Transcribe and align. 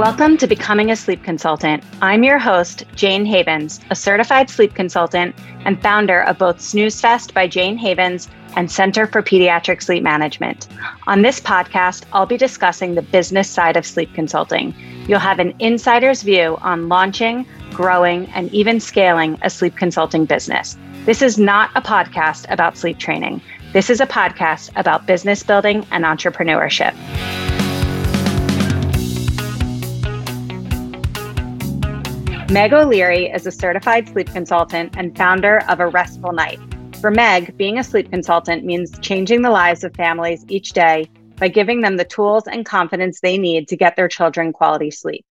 Welcome 0.00 0.38
to 0.38 0.46
Becoming 0.46 0.90
a 0.90 0.96
Sleep 0.96 1.22
Consultant. 1.22 1.84
I'm 2.00 2.24
your 2.24 2.38
host, 2.38 2.84
Jane 2.94 3.26
Havens, 3.26 3.80
a 3.90 3.94
certified 3.94 4.48
sleep 4.48 4.74
consultant 4.74 5.36
and 5.66 5.78
founder 5.82 6.22
of 6.22 6.38
both 6.38 6.58
Snooze 6.58 6.98
Fest 6.98 7.34
by 7.34 7.46
Jane 7.46 7.76
Havens 7.76 8.26
and 8.56 8.70
Center 8.70 9.06
for 9.06 9.22
Pediatric 9.22 9.82
Sleep 9.82 10.02
Management. 10.02 10.68
On 11.06 11.20
this 11.20 11.38
podcast, 11.38 12.04
I'll 12.14 12.24
be 12.24 12.38
discussing 12.38 12.94
the 12.94 13.02
business 13.02 13.50
side 13.50 13.76
of 13.76 13.84
sleep 13.84 14.14
consulting. 14.14 14.74
You'll 15.06 15.18
have 15.18 15.38
an 15.38 15.52
insider's 15.58 16.22
view 16.22 16.56
on 16.62 16.88
launching, 16.88 17.44
growing, 17.70 18.24
and 18.30 18.50
even 18.54 18.80
scaling 18.80 19.38
a 19.42 19.50
sleep 19.50 19.76
consulting 19.76 20.24
business. 20.24 20.78
This 21.04 21.20
is 21.20 21.36
not 21.36 21.72
a 21.74 21.82
podcast 21.82 22.46
about 22.50 22.78
sleep 22.78 22.98
training. 22.98 23.42
This 23.74 23.90
is 23.90 24.00
a 24.00 24.06
podcast 24.06 24.70
about 24.76 25.06
business 25.06 25.42
building 25.42 25.86
and 25.90 26.04
entrepreneurship. 26.06 26.96
Meg 32.50 32.72
O'Leary 32.72 33.26
is 33.26 33.46
a 33.46 33.52
certified 33.52 34.08
sleep 34.08 34.26
consultant 34.26 34.96
and 34.96 35.16
founder 35.16 35.62
of 35.68 35.78
A 35.78 35.86
Restful 35.86 36.32
Night. 36.32 36.58
For 37.00 37.12
Meg, 37.12 37.56
being 37.56 37.78
a 37.78 37.84
sleep 37.84 38.10
consultant 38.10 38.64
means 38.64 38.98
changing 38.98 39.42
the 39.42 39.52
lives 39.52 39.84
of 39.84 39.94
families 39.94 40.44
each 40.48 40.72
day 40.72 41.08
by 41.36 41.46
giving 41.46 41.80
them 41.80 41.96
the 41.96 42.04
tools 42.04 42.48
and 42.48 42.66
confidence 42.66 43.20
they 43.20 43.38
need 43.38 43.68
to 43.68 43.76
get 43.76 43.94
their 43.94 44.08
children 44.08 44.52
quality 44.52 44.90
sleep. 44.90 45.24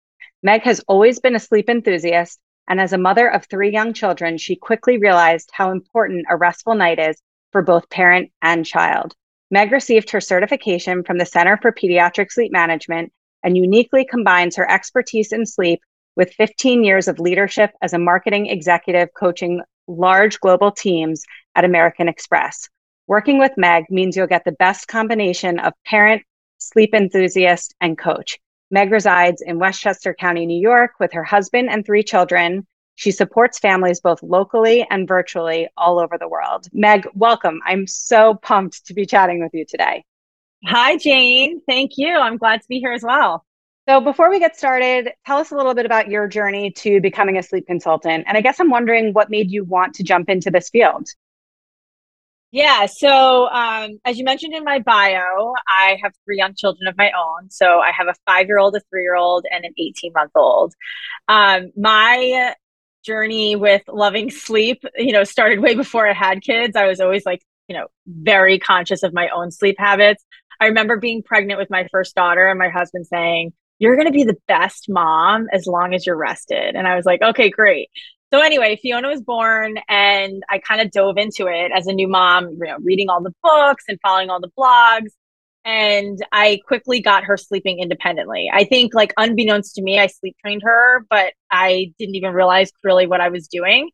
Meg 0.43 0.61
has 0.61 0.79
always 0.87 1.19
been 1.19 1.35
a 1.35 1.39
sleep 1.39 1.69
enthusiast, 1.69 2.39
and 2.69 2.79
as 2.79 2.93
a 2.93 2.97
mother 2.97 3.27
of 3.27 3.45
three 3.47 3.69
young 3.69 3.91
children, 3.91 4.37
she 4.37 4.55
quickly 4.55 4.97
realized 4.97 5.49
how 5.51 5.71
important 5.71 6.25
a 6.29 6.37
restful 6.37 6.73
night 6.73 6.99
is 6.99 7.21
for 7.51 7.61
both 7.61 7.89
parent 7.89 8.31
and 8.41 8.65
child. 8.65 9.13
Meg 9.51 9.73
received 9.73 10.09
her 10.11 10.21
certification 10.21 11.03
from 11.03 11.17
the 11.17 11.25
Center 11.25 11.57
for 11.61 11.73
Pediatric 11.73 12.31
Sleep 12.31 12.53
Management 12.53 13.11
and 13.43 13.57
uniquely 13.57 14.05
combines 14.05 14.55
her 14.55 14.71
expertise 14.71 15.33
in 15.33 15.45
sleep 15.45 15.81
with 16.15 16.33
15 16.33 16.83
years 16.83 17.07
of 17.07 17.19
leadership 17.19 17.71
as 17.81 17.93
a 17.93 17.99
marketing 17.99 18.47
executive 18.47 19.09
coaching 19.13 19.61
large 19.87 20.39
global 20.39 20.71
teams 20.71 21.23
at 21.55 21.65
American 21.65 22.07
Express. 22.07 22.69
Working 23.07 23.39
with 23.39 23.51
Meg 23.57 23.85
means 23.89 24.15
you'll 24.15 24.27
get 24.27 24.45
the 24.45 24.51
best 24.51 24.87
combination 24.87 25.59
of 25.59 25.73
parent, 25.85 26.21
sleep 26.59 26.93
enthusiast, 26.93 27.73
and 27.81 27.97
coach. 27.97 28.37
Meg 28.71 28.91
resides 28.91 29.41
in 29.41 29.57
Westchester 29.57 30.13
County, 30.13 30.45
New 30.45 30.61
York, 30.61 30.91
with 30.99 31.11
her 31.13 31.23
husband 31.23 31.69
and 31.69 31.83
three 31.83 32.03
children. 32.03 32.67
She 32.95 33.11
supports 33.11 33.57
families 33.57 33.99
both 33.99 34.21
locally 34.21 34.85
and 34.91 35.07
virtually 35.07 35.69
all 35.75 35.99
over 35.99 36.17
the 36.19 36.27
world. 36.27 36.67
Meg, 36.71 37.07
welcome. 37.15 37.61
I'm 37.65 37.87
so 37.87 38.35
pumped 38.35 38.85
to 38.85 38.93
be 38.93 39.05
chatting 39.05 39.41
with 39.41 39.53
you 39.53 39.65
today. 39.65 40.03
Hi, 40.65 40.97
Jane. 40.97 41.61
Thank 41.67 41.93
you. 41.97 42.15
I'm 42.15 42.37
glad 42.37 42.61
to 42.61 42.67
be 42.67 42.79
here 42.79 42.91
as 42.91 43.01
well. 43.01 43.45
So, 43.89 43.99
before 43.99 44.29
we 44.29 44.37
get 44.37 44.55
started, 44.55 45.09
tell 45.25 45.39
us 45.39 45.49
a 45.49 45.55
little 45.55 45.73
bit 45.73 45.87
about 45.87 46.09
your 46.09 46.27
journey 46.27 46.69
to 46.73 47.01
becoming 47.01 47.39
a 47.39 47.41
sleep 47.41 47.65
consultant. 47.65 48.25
And 48.27 48.37
I 48.37 48.41
guess 48.41 48.59
I'm 48.59 48.69
wondering 48.69 49.13
what 49.13 49.31
made 49.31 49.49
you 49.49 49.63
want 49.63 49.95
to 49.95 50.03
jump 50.03 50.29
into 50.29 50.51
this 50.51 50.69
field. 50.69 51.07
Yeah. 52.51 52.85
So, 52.85 53.49
um, 53.49 53.99
as 54.05 54.19
you 54.19 54.25
mentioned 54.25 54.53
in 54.53 54.63
my 54.63 54.77
bio, 54.77 55.55
I 55.67 55.97
have 56.03 56.13
three 56.23 56.37
young 56.37 56.53
children 56.55 56.87
of 56.87 56.95
my 56.97 57.09
own. 57.17 57.49
So, 57.49 57.79
I 57.79 57.89
have 57.91 58.07
a 58.07 58.13
five 58.27 58.45
year 58.45 58.59
old, 58.59 58.75
a 58.75 58.79
three 58.91 59.01
year 59.01 59.15
old, 59.15 59.47
and 59.51 59.65
an 59.65 59.73
18 59.75 60.13
month 60.13 60.33
old. 60.35 60.75
Um, 61.27 61.71
my 61.75 62.53
journey 63.03 63.55
with 63.55 63.81
loving 63.87 64.29
sleep, 64.29 64.83
you 64.97 65.13
know, 65.13 65.23
started 65.23 65.61
way 65.61 65.73
before 65.73 66.07
I 66.07 66.13
had 66.13 66.43
kids. 66.43 66.75
I 66.75 66.85
was 66.85 66.99
always 66.99 67.25
like, 67.25 67.41
you 67.67 67.75
know, 67.75 67.87
very 68.05 68.59
conscious 68.59 69.01
of 69.01 69.15
my 69.15 69.29
own 69.29 69.49
sleep 69.49 69.77
habits. 69.79 70.23
I 70.59 70.67
remember 70.67 70.97
being 70.97 71.23
pregnant 71.23 71.59
with 71.59 71.71
my 71.71 71.87
first 71.89 72.13
daughter 72.13 72.47
and 72.47 72.59
my 72.59 72.69
husband 72.69 73.07
saying, 73.07 73.53
you're 73.79 73.95
going 73.95 74.07
to 74.07 74.13
be 74.13 74.25
the 74.25 74.37
best 74.47 74.85
mom 74.89 75.47
as 75.51 75.65
long 75.65 75.93
as 75.93 76.05
you're 76.05 76.17
rested. 76.17 76.75
And 76.75 76.87
I 76.87 76.95
was 76.95 77.05
like, 77.05 77.21
okay, 77.21 77.49
great. 77.49 77.89
So 78.31 78.41
anyway, 78.41 78.77
Fiona 78.79 79.07
was 79.07 79.21
born 79.21 79.79
and 79.87 80.43
I 80.49 80.59
kind 80.59 80.81
of 80.81 80.91
dove 80.91 81.17
into 81.17 81.47
it 81.47 81.71
as 81.75 81.87
a 81.87 81.93
new 81.93 82.07
mom, 82.07 82.49
you 82.49 82.67
know, 82.67 82.77
reading 82.83 83.09
all 83.09 83.23
the 83.23 83.33
books 83.41 83.85
and 83.87 83.97
following 84.01 84.29
all 84.29 84.39
the 84.39 84.51
blogs. 84.57 85.09
And 85.65 86.19
I 86.31 86.59
quickly 86.67 87.01
got 87.01 87.23
her 87.23 87.37
sleeping 87.37 87.79
independently. 87.79 88.49
I 88.53 88.65
think 88.65 88.93
like 88.93 89.13
unbeknownst 89.17 89.75
to 89.75 89.81
me, 89.81 89.99
I 89.99 90.07
sleep 90.07 90.35
trained 90.41 90.61
her, 90.63 91.05
but 91.09 91.33
I 91.51 91.91
didn't 91.97 92.15
even 92.15 92.33
realize 92.33 92.71
really 92.83 93.07
what 93.07 93.21
I 93.21 93.29
was 93.29 93.47
doing. 93.47 93.89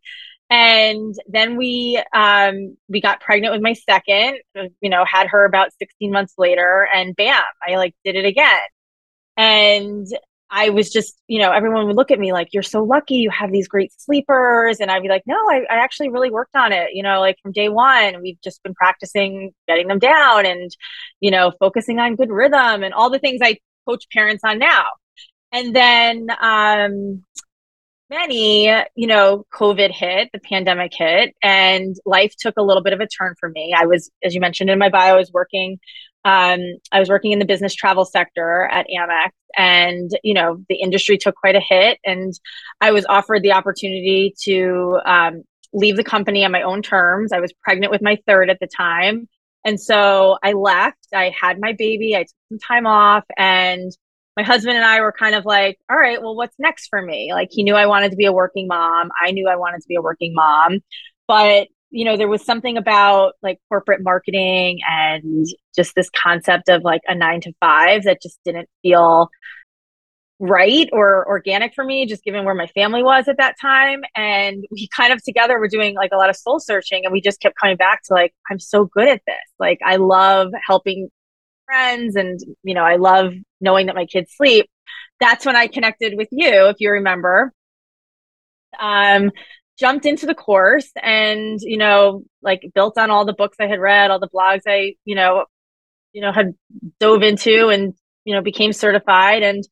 And 0.50 1.16
then 1.28 1.56
we 1.56 2.02
um 2.14 2.78
we 2.88 3.02
got 3.02 3.20
pregnant 3.22 3.54
with 3.54 3.62
my 3.62 3.74
second, 3.74 4.40
you 4.82 4.90
know, 4.90 5.06
had 5.06 5.28
her 5.28 5.46
about 5.46 5.72
16 5.80 6.12
months 6.12 6.34
later 6.38 6.88
and 6.94 7.16
bam, 7.16 7.42
I 7.66 7.78
like 7.78 7.96
did 8.04 8.16
it 8.16 8.26
again. 8.26 8.60
And 9.38 10.08
I 10.50 10.70
was 10.70 10.92
just, 10.92 11.20
you 11.28 11.40
know, 11.40 11.52
everyone 11.52 11.88
would 11.88 11.96
look 11.96 12.12
at 12.12 12.20
me 12.20 12.32
like, 12.32 12.50
you're 12.54 12.64
so 12.64 12.84
lucky 12.84 13.16
you 13.16 13.30
have 13.30 13.52
these 13.52 13.68
great 13.68 13.92
sleepers. 13.98 14.80
And 14.80 14.90
I'd 14.92 15.02
be 15.02 15.10
like, 15.10 15.24
no, 15.26 15.36
I, 15.36 15.66
I 15.70 15.78
actually 15.78 16.10
really 16.10 16.30
worked 16.30 16.56
on 16.56 16.72
it. 16.72 16.90
You 16.94 17.04
know, 17.04 17.20
like 17.20 17.38
from 17.42 17.52
day 17.52 17.68
one, 17.68 18.22
we've 18.22 18.40
just 18.42 18.62
been 18.64 18.76
practicing 18.76 19.54
getting 19.68 19.88
them 19.88 20.00
down 20.00 20.46
and, 20.46 20.72
you 21.20 21.32
know, 21.32 21.52
focusing 21.60 22.00
on 22.00 22.16
good 22.16 22.30
rhythm 22.30 22.84
and 22.84 22.94
all 22.94 23.10
the 23.10 23.20
things 23.20 23.42
I 23.44 23.58
coach 23.88 24.06
parents 24.14 24.44
on 24.46 24.60
now. 24.60 24.86
And 25.52 25.76
then, 25.76 26.28
um, 26.40 27.24
many, 28.10 28.68
you 28.96 29.08
know, 29.08 29.46
COVID 29.54 29.92
hit, 29.92 30.30
the 30.32 30.40
pandemic 30.40 30.94
hit, 30.94 31.36
and 31.42 31.96
life 32.06 32.36
took 32.38 32.56
a 32.58 32.62
little 32.64 32.84
bit 32.84 32.94
of 32.94 33.00
a 33.00 33.08
turn 33.08 33.34
for 33.40 33.50
me. 33.50 33.74
I 33.76 33.86
was, 33.86 34.12
as 34.24 34.36
you 34.36 34.42
mentioned 34.42 34.70
in 34.70 34.80
my 34.80 34.90
bio, 34.90 35.16
I 35.16 35.18
was 35.18 35.32
working 35.32 35.80
um, 36.26 36.60
I 36.92 37.00
was 37.00 37.08
working 37.08 37.32
in 37.32 37.40
the 37.40 37.46
business 37.46 37.76
travel 37.76 38.04
sector 38.04 38.64
at 38.64 38.88
Amex, 38.88 39.30
and 39.56 40.10
you 40.24 40.34
know 40.34 40.66
the 40.68 40.76
industry 40.76 41.18
took 41.18 41.36
quite 41.36 41.56
a 41.56 41.60
hit, 41.60 42.00
and 42.04 42.34
I 42.82 42.92
was 42.92 43.06
offered 43.06 43.44
the 43.44 43.54
opportunity 43.54 44.34
to 44.42 45.00
um, 45.06 45.44
leave 45.72 45.98
the 45.98 46.04
company 46.04 46.44
on 46.44 46.52
my 46.52 46.64
own 46.64 46.82
terms. 46.82 47.32
I 47.32 47.40
was 47.40 47.54
pregnant 47.64 47.92
with 47.92 48.02
my 48.02 48.18
third 48.28 48.50
at 48.50 48.60
the 48.60 48.68
time, 48.68 49.30
and 49.64 49.80
so 49.80 50.38
I 50.44 50.54
left. 50.54 51.08
I 51.14 51.32
had 51.40 51.60
my 51.62 51.74
baby. 51.74 52.16
I 52.16 52.24
took 52.24 52.32
some 52.50 52.60
time 52.60 52.88
off, 52.88 53.24
and 53.38 53.92
my 54.36 54.42
husband 54.44 54.78
and 54.78 54.86
I 54.86 55.02
were 55.02 55.14
kind 55.14 55.36
of 55.36 55.46
like, 55.46 55.78
all 55.92 55.98
right, 55.98 56.20
well, 56.22 56.36
what's 56.36 56.58
next 56.58 56.88
for 56.88 57.00
me? 57.02 57.32
Like 57.34 57.50
he 57.52 57.64
knew 57.64 57.76
I 57.76 57.86
wanted 57.86 58.10
to 58.12 58.18
be 58.18 58.26
a 58.26 58.34
working 58.34 58.68
mom. 58.68 59.10
I 59.24 59.30
knew 59.30 59.48
I 59.48 59.58
wanted 59.58 59.82
to 59.82 59.88
be 59.88 59.96
a 59.96 60.02
working 60.02 60.34
mom, 60.34 60.80
but 61.28 61.68
you 61.96 62.04
know, 62.04 62.18
there 62.18 62.28
was 62.28 62.46
something 62.46 62.76
about 62.76 63.36
like 63.42 63.58
corporate 63.70 64.04
marketing 64.04 64.80
and 64.86 65.48
just 65.74 65.96
this 65.96 66.10
concept 66.10 66.68
of 66.68 66.84
like 66.84 67.00
a 67.08 67.16
nine 67.16 67.40
to 67.40 67.54
five 67.62 68.04
that 68.04 68.22
just 68.22 68.38
didn't 68.44 68.68
feel 68.82 69.30
right 70.38 70.90
or 70.92 71.26
organic 71.26 71.74
for 71.74 71.86
me, 71.86 72.06
just 72.06 72.22
given 72.26 72.44
where 72.44 72.54
my 72.54 72.68
family 72.68 73.02
was 73.02 73.30
at 73.30 73.38
that 73.38 73.56
time. 73.62 74.02
And 74.14 74.66
we 74.72 74.90
kind 74.94 75.14
of 75.14 75.24
together 75.24 75.58
were 75.58 75.70
doing 75.70 75.96
like 75.96 76.12
a 76.12 76.18
lot 76.18 76.30
of 76.30 76.36
soul 76.36 76.60
searching 76.60 77.06
and 77.06 77.14
we 77.14 77.22
just 77.22 77.40
kept 77.40 77.56
coming 77.58 77.78
back 77.78 78.04
to 78.04 78.14
like, 78.14 78.34
I'm 78.52 78.60
so 78.60 78.84
good 78.84 79.08
at 79.08 79.22
this. 79.26 79.38
Like, 79.58 79.80
I 79.86 79.96
love 79.96 80.50
helping 80.68 81.08
friends 81.66 82.18
and, 82.18 82.42
you 82.64 82.76
know, 82.76 82.84
I 82.84 82.98
love 82.98 83.32
knowing 83.62 83.86
that 83.86 83.96
my 83.96 84.06
kids 84.06 84.34
sleep. 84.36 84.70
That's 85.22 85.46
when 85.46 85.56
I 85.56 85.68
connected 85.68 86.18
with 86.18 86.28
you, 86.34 86.68
if 86.68 86.76
you 86.80 86.92
remember. 86.92 87.54
Um, 88.78 89.32
jumped 89.78 90.06
into 90.06 90.26
the 90.26 90.36
course 90.36 90.92
and 91.04 91.60
you 91.62 91.78
know 91.78 92.24
like 92.42 92.62
built 92.74 92.98
on 92.98 93.12
all 93.12 93.26
the 93.26 93.34
books 93.34 93.58
i 93.60 93.68
had 93.68 93.80
read 93.80 94.10
all 94.10 94.20
the 94.20 94.30
blogs 94.30 94.62
i 94.68 94.94
you 95.04 95.16
know 95.16 95.46
you 96.16 96.22
know 96.22 96.32
had 96.32 96.56
dove 97.00 97.22
into 97.22 97.68
and 97.68 97.94
you 98.24 98.34
know 98.34 98.42
became 98.42 98.74
certified 98.74 99.44
and 99.44 99.68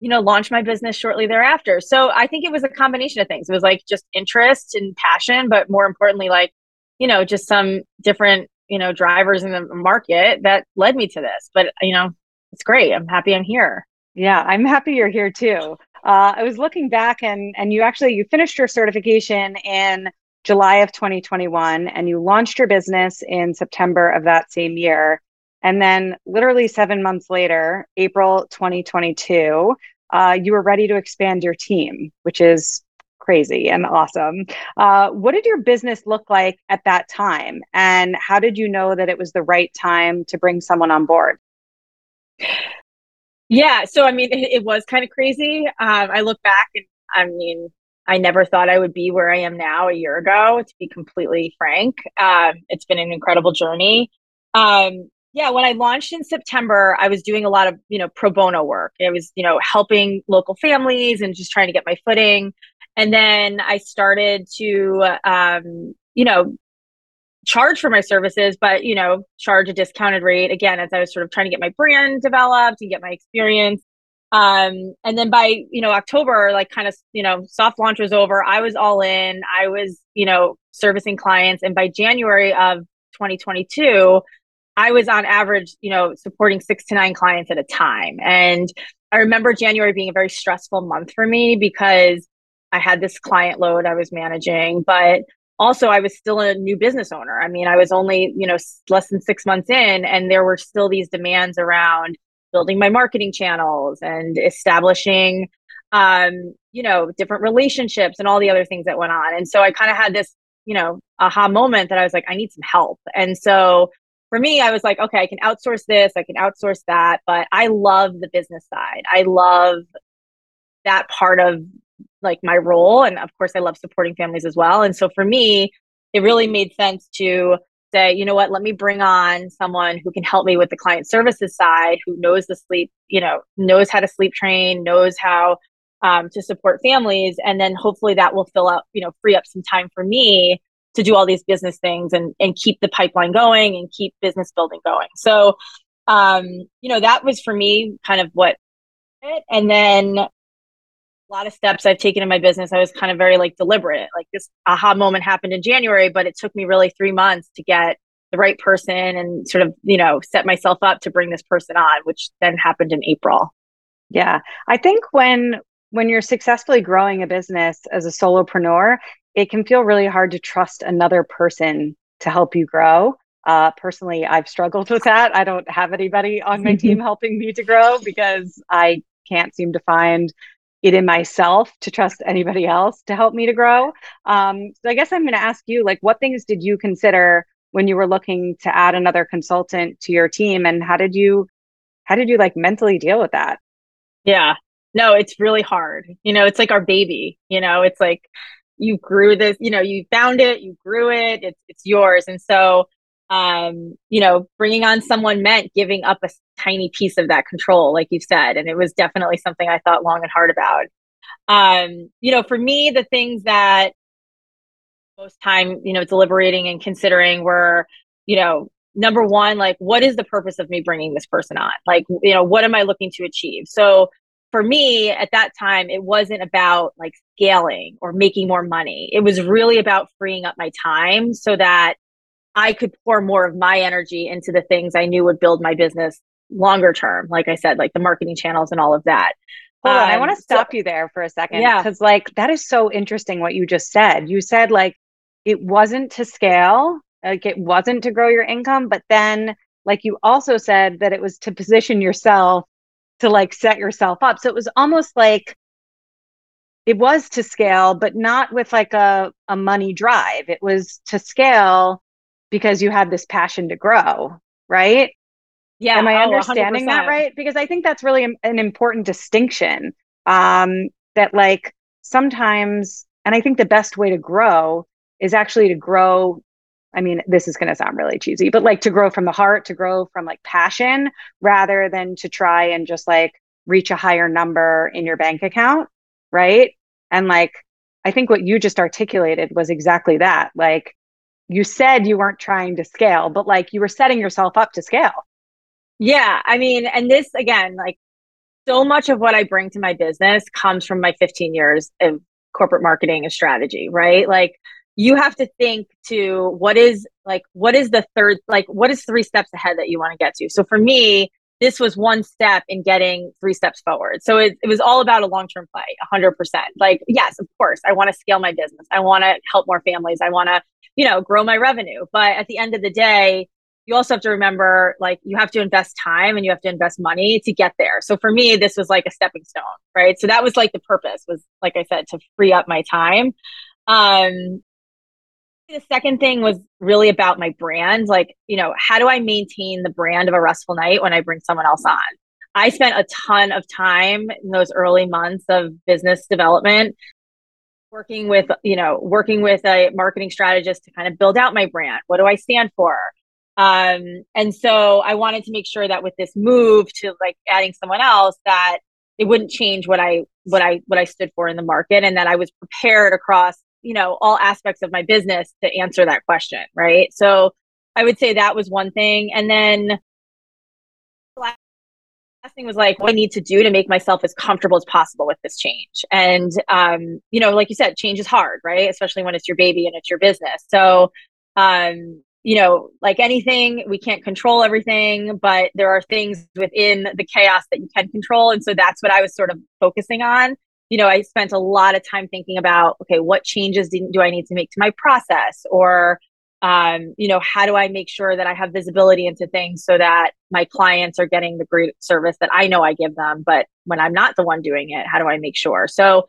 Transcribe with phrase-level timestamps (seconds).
[0.00, 1.80] you know launched my business shortly thereafter.
[1.80, 3.48] So i think it was a combination of things.
[3.48, 6.52] It was like just interest and passion but more importantly like
[6.98, 11.20] you know just some different you know drivers in the market that led me to
[11.20, 11.50] this.
[11.52, 12.10] But you know
[12.52, 12.92] it's great.
[12.92, 13.86] I'm happy i'm here.
[14.14, 15.76] Yeah i'm happy you're here too
[16.08, 20.10] uh, I was looking back and and you actually you finished your certification in
[20.42, 25.20] July of 2021 and you launched your business in September of that same year.
[25.62, 29.74] And then literally seven months later, April 2022,
[30.10, 32.82] uh, you were ready to expand your team, which is
[33.18, 34.46] crazy and awesome.
[34.78, 37.60] Uh, what did your business look like at that time?
[37.74, 41.04] And how did you know that it was the right time to bring someone on
[41.04, 41.38] board?
[43.48, 43.84] Yeah.
[43.84, 45.66] So, I mean, it, it was kind of crazy.
[45.66, 46.84] Um, I look back and
[47.14, 47.68] I mean,
[48.06, 50.88] I never thought I would be where I am now a year ago, to be
[50.88, 51.96] completely frank.
[52.20, 54.10] Um, it's been an incredible journey.
[54.54, 58.08] Um, Yeah, when I launched in September, I was doing a lot of, you know,
[58.08, 58.94] pro bono work.
[59.04, 62.52] I was, you know, helping local families and just trying to get my footing.
[62.96, 66.56] And then I started to, um, you know,
[67.46, 71.12] charge for my services, but, you know, charge a discounted rate again as I was
[71.12, 73.82] sort of trying to get my brand developed and get my experience.
[74.30, 78.12] Um, and then by, you know, October, like kind of, you know, soft launch was
[78.12, 78.44] over.
[78.44, 79.40] I was all in.
[79.58, 81.62] I was, you know, servicing clients.
[81.62, 82.80] And by January of
[83.14, 84.20] 2022,
[84.76, 88.18] I was on average, you know, supporting six to nine clients at a time.
[88.22, 88.68] And
[89.10, 92.28] I remember January being a very stressful month for me because
[92.70, 95.22] I had this client load I was managing, but
[95.58, 97.40] also I was still a new business owner.
[97.40, 98.56] I mean, I was only, you know,
[98.88, 102.16] less than 6 months in and there were still these demands around
[102.52, 105.48] building my marketing channels and establishing
[105.92, 109.34] um, you know, different relationships and all the other things that went on.
[109.34, 110.34] And so I kind of had this,
[110.66, 113.00] you know, aha moment that I was like I need some help.
[113.14, 113.90] And so
[114.28, 117.48] for me, I was like, okay, I can outsource this, I can outsource that, but
[117.50, 119.04] I love the business side.
[119.10, 119.78] I love
[120.84, 121.62] that part of
[122.22, 123.04] like my role.
[123.04, 124.82] And of course, I love supporting families as well.
[124.82, 125.70] And so for me,
[126.12, 127.58] it really made sense to
[127.92, 130.76] say, you know what, let me bring on someone who can help me with the
[130.76, 135.16] client services side, who knows the sleep, you know, knows how to sleep train, knows
[135.18, 135.56] how
[136.02, 137.36] um, to support families.
[137.44, 140.60] And then hopefully that will fill up, you know, free up some time for me
[140.94, 144.52] to do all these business things and and keep the pipeline going and keep business
[144.52, 145.08] building going.
[145.16, 145.56] So
[146.06, 146.44] um,
[146.80, 148.56] you know, that was for me kind of what
[149.22, 150.18] it and then
[151.28, 153.56] a lot of steps I've taken in my business, I was kind of very like
[153.56, 154.08] deliberate.
[154.16, 157.62] Like this aha moment happened in January, but it took me really three months to
[157.62, 157.98] get
[158.32, 161.76] the right person and sort of, you know, set myself up to bring this person
[161.76, 163.54] on, which then happened in April.
[164.10, 164.40] Yeah.
[164.66, 165.60] I think when
[165.90, 168.98] when you're successfully growing a business as a solopreneur,
[169.34, 173.14] it can feel really hard to trust another person to help you grow.
[173.46, 175.34] Uh, personally, I've struggled with that.
[175.34, 179.72] I don't have anybody on my team helping me to grow because I can't seem
[179.74, 180.32] to find
[180.82, 183.92] it in myself to trust anybody else to help me to grow.
[184.24, 187.46] Um, so I guess I'm going to ask you, like, what things did you consider
[187.72, 191.46] when you were looking to add another consultant to your team, and how did you,
[192.04, 193.58] how did you like mentally deal with that?
[194.24, 194.54] Yeah,
[194.94, 196.06] no, it's really hard.
[196.22, 197.38] You know, it's like our baby.
[197.48, 198.22] You know, it's like
[198.78, 202.24] you grew this, you know, you found it, you grew it, it's it's yours.
[202.28, 202.88] And so
[203.30, 207.92] um, you know, bringing on someone meant giving up a tiny piece of that control,
[207.92, 208.56] like you said.
[208.56, 210.86] And it was definitely something I thought long and hard about.
[211.46, 213.92] Um, you know, for me, the things that
[215.18, 217.86] most time, you know, deliberating and considering were,
[218.26, 221.72] you know, number one, like, what is the purpose of me bringing this person on?
[221.86, 223.64] Like, you know, what am I looking to achieve?
[223.66, 224.08] So
[224.50, 229.10] for me at that time, it wasn't about like scaling or making more money.
[229.12, 231.94] It was really about freeing up my time so that
[232.58, 235.74] I could pour more of my energy into the things I knew would build my
[235.74, 236.20] business
[236.50, 237.28] longer term.
[237.30, 239.32] Like I said, like the marketing channels and all of that.
[239.84, 241.60] Hold um, on, I want to stop so, you there for a second.
[241.62, 241.78] Yeah.
[241.78, 244.28] Because, like, that is so interesting what you just said.
[244.28, 244.96] You said, like,
[245.44, 250.18] it wasn't to scale, like, it wasn't to grow your income, but then, like, you
[250.22, 252.64] also said that it was to position yourself
[253.20, 254.38] to like set yourself up.
[254.38, 255.56] So it was almost like
[256.86, 260.48] it was to scale, but not with like a, a money drive.
[260.48, 262.02] It was to scale
[262.50, 265.12] because you had this passion to grow, right?
[265.78, 265.98] Yeah.
[265.98, 266.86] Am I oh, understanding 100%.
[266.86, 267.32] that right?
[267.36, 269.92] Because I think that's really an important distinction.
[270.26, 274.86] Um, that like sometimes, and I think the best way to grow
[275.20, 276.42] is actually to grow
[276.94, 279.32] I mean, this is going to sound really cheesy, but like to grow from the
[279.32, 283.96] heart, to grow from like passion rather than to try and just like reach a
[283.96, 285.88] higher number in your bank account.
[286.32, 286.72] Right.
[287.10, 287.52] And like,
[288.04, 290.50] I think what you just articulated was exactly that.
[290.54, 290.96] Like,
[291.48, 294.82] you said you weren't trying to scale, but like you were setting yourself up to
[294.82, 295.26] scale.
[295.98, 296.40] Yeah.
[296.44, 297.98] I mean, and this again, like
[298.66, 302.20] so much of what I bring to my business comes from my 15 years of
[302.52, 304.28] corporate marketing and strategy, right?
[304.28, 304.52] Like,
[304.98, 309.04] you have to think to what is like what is the third like what is
[309.04, 312.22] three steps ahead that you want to get to so for me this was one
[312.22, 314.22] step in getting three steps forward.
[314.22, 316.32] So it, it was all about a long-term play 100%
[316.78, 318.86] like yes of course i want to scale my business.
[318.90, 320.18] I want to help more families.
[320.22, 320.62] I want to
[320.96, 322.06] you know grow my revenue.
[322.12, 323.48] But at the end of the day
[323.86, 326.68] you also have to remember like you have to invest time and you have to
[326.68, 328.00] invest money to get there.
[328.00, 329.62] So for me this was like a stepping stone
[329.96, 330.18] right?
[330.18, 333.32] So that was like the purpose was like i said to free up my time.
[333.86, 334.62] Um
[335.68, 338.08] the second thing was really about my brand.
[338.08, 341.20] Like, you know, how do I maintain the brand of a restful night when I
[341.20, 341.98] bring someone else on?
[342.54, 346.96] I spent a ton of time in those early months of business development
[347.90, 351.66] working with, you know, working with a marketing strategist to kind of build out my
[351.66, 352.00] brand.
[352.06, 352.98] What do I stand for?
[353.56, 357.74] Um, and so I wanted to make sure that with this move to like adding
[357.74, 358.78] someone else, that
[359.18, 362.16] it wouldn't change what I what I what I stood for in the market, and
[362.16, 366.24] that I was prepared across you know all aspects of my business to answer that
[366.26, 367.12] question, right?
[367.12, 367.52] So
[367.96, 369.98] I would say that was one thing, and then
[371.36, 374.84] last thing was like what I need to do to make myself as comfortable as
[374.86, 376.04] possible with this change.
[376.10, 378.88] And um, you know, like you said, change is hard, right?
[378.90, 380.64] Especially when it's your baby and it's your business.
[380.68, 381.12] So
[381.56, 387.24] um, you know, like anything, we can't control everything, but there are things within the
[387.24, 388.50] chaos that you can control.
[388.50, 390.56] And so that's what I was sort of focusing on.
[390.88, 394.30] You know, I spent a lot of time thinking about, okay, what changes do, I
[394.30, 395.64] need to make to my process?
[395.70, 396.18] Or
[396.60, 399.96] um, you know, how do I make sure that I have visibility into things so
[399.96, 403.66] that my clients are getting the great service that I know I give them, but
[403.84, 405.86] when I'm not the one doing it, how do I make sure?
[405.86, 406.26] So,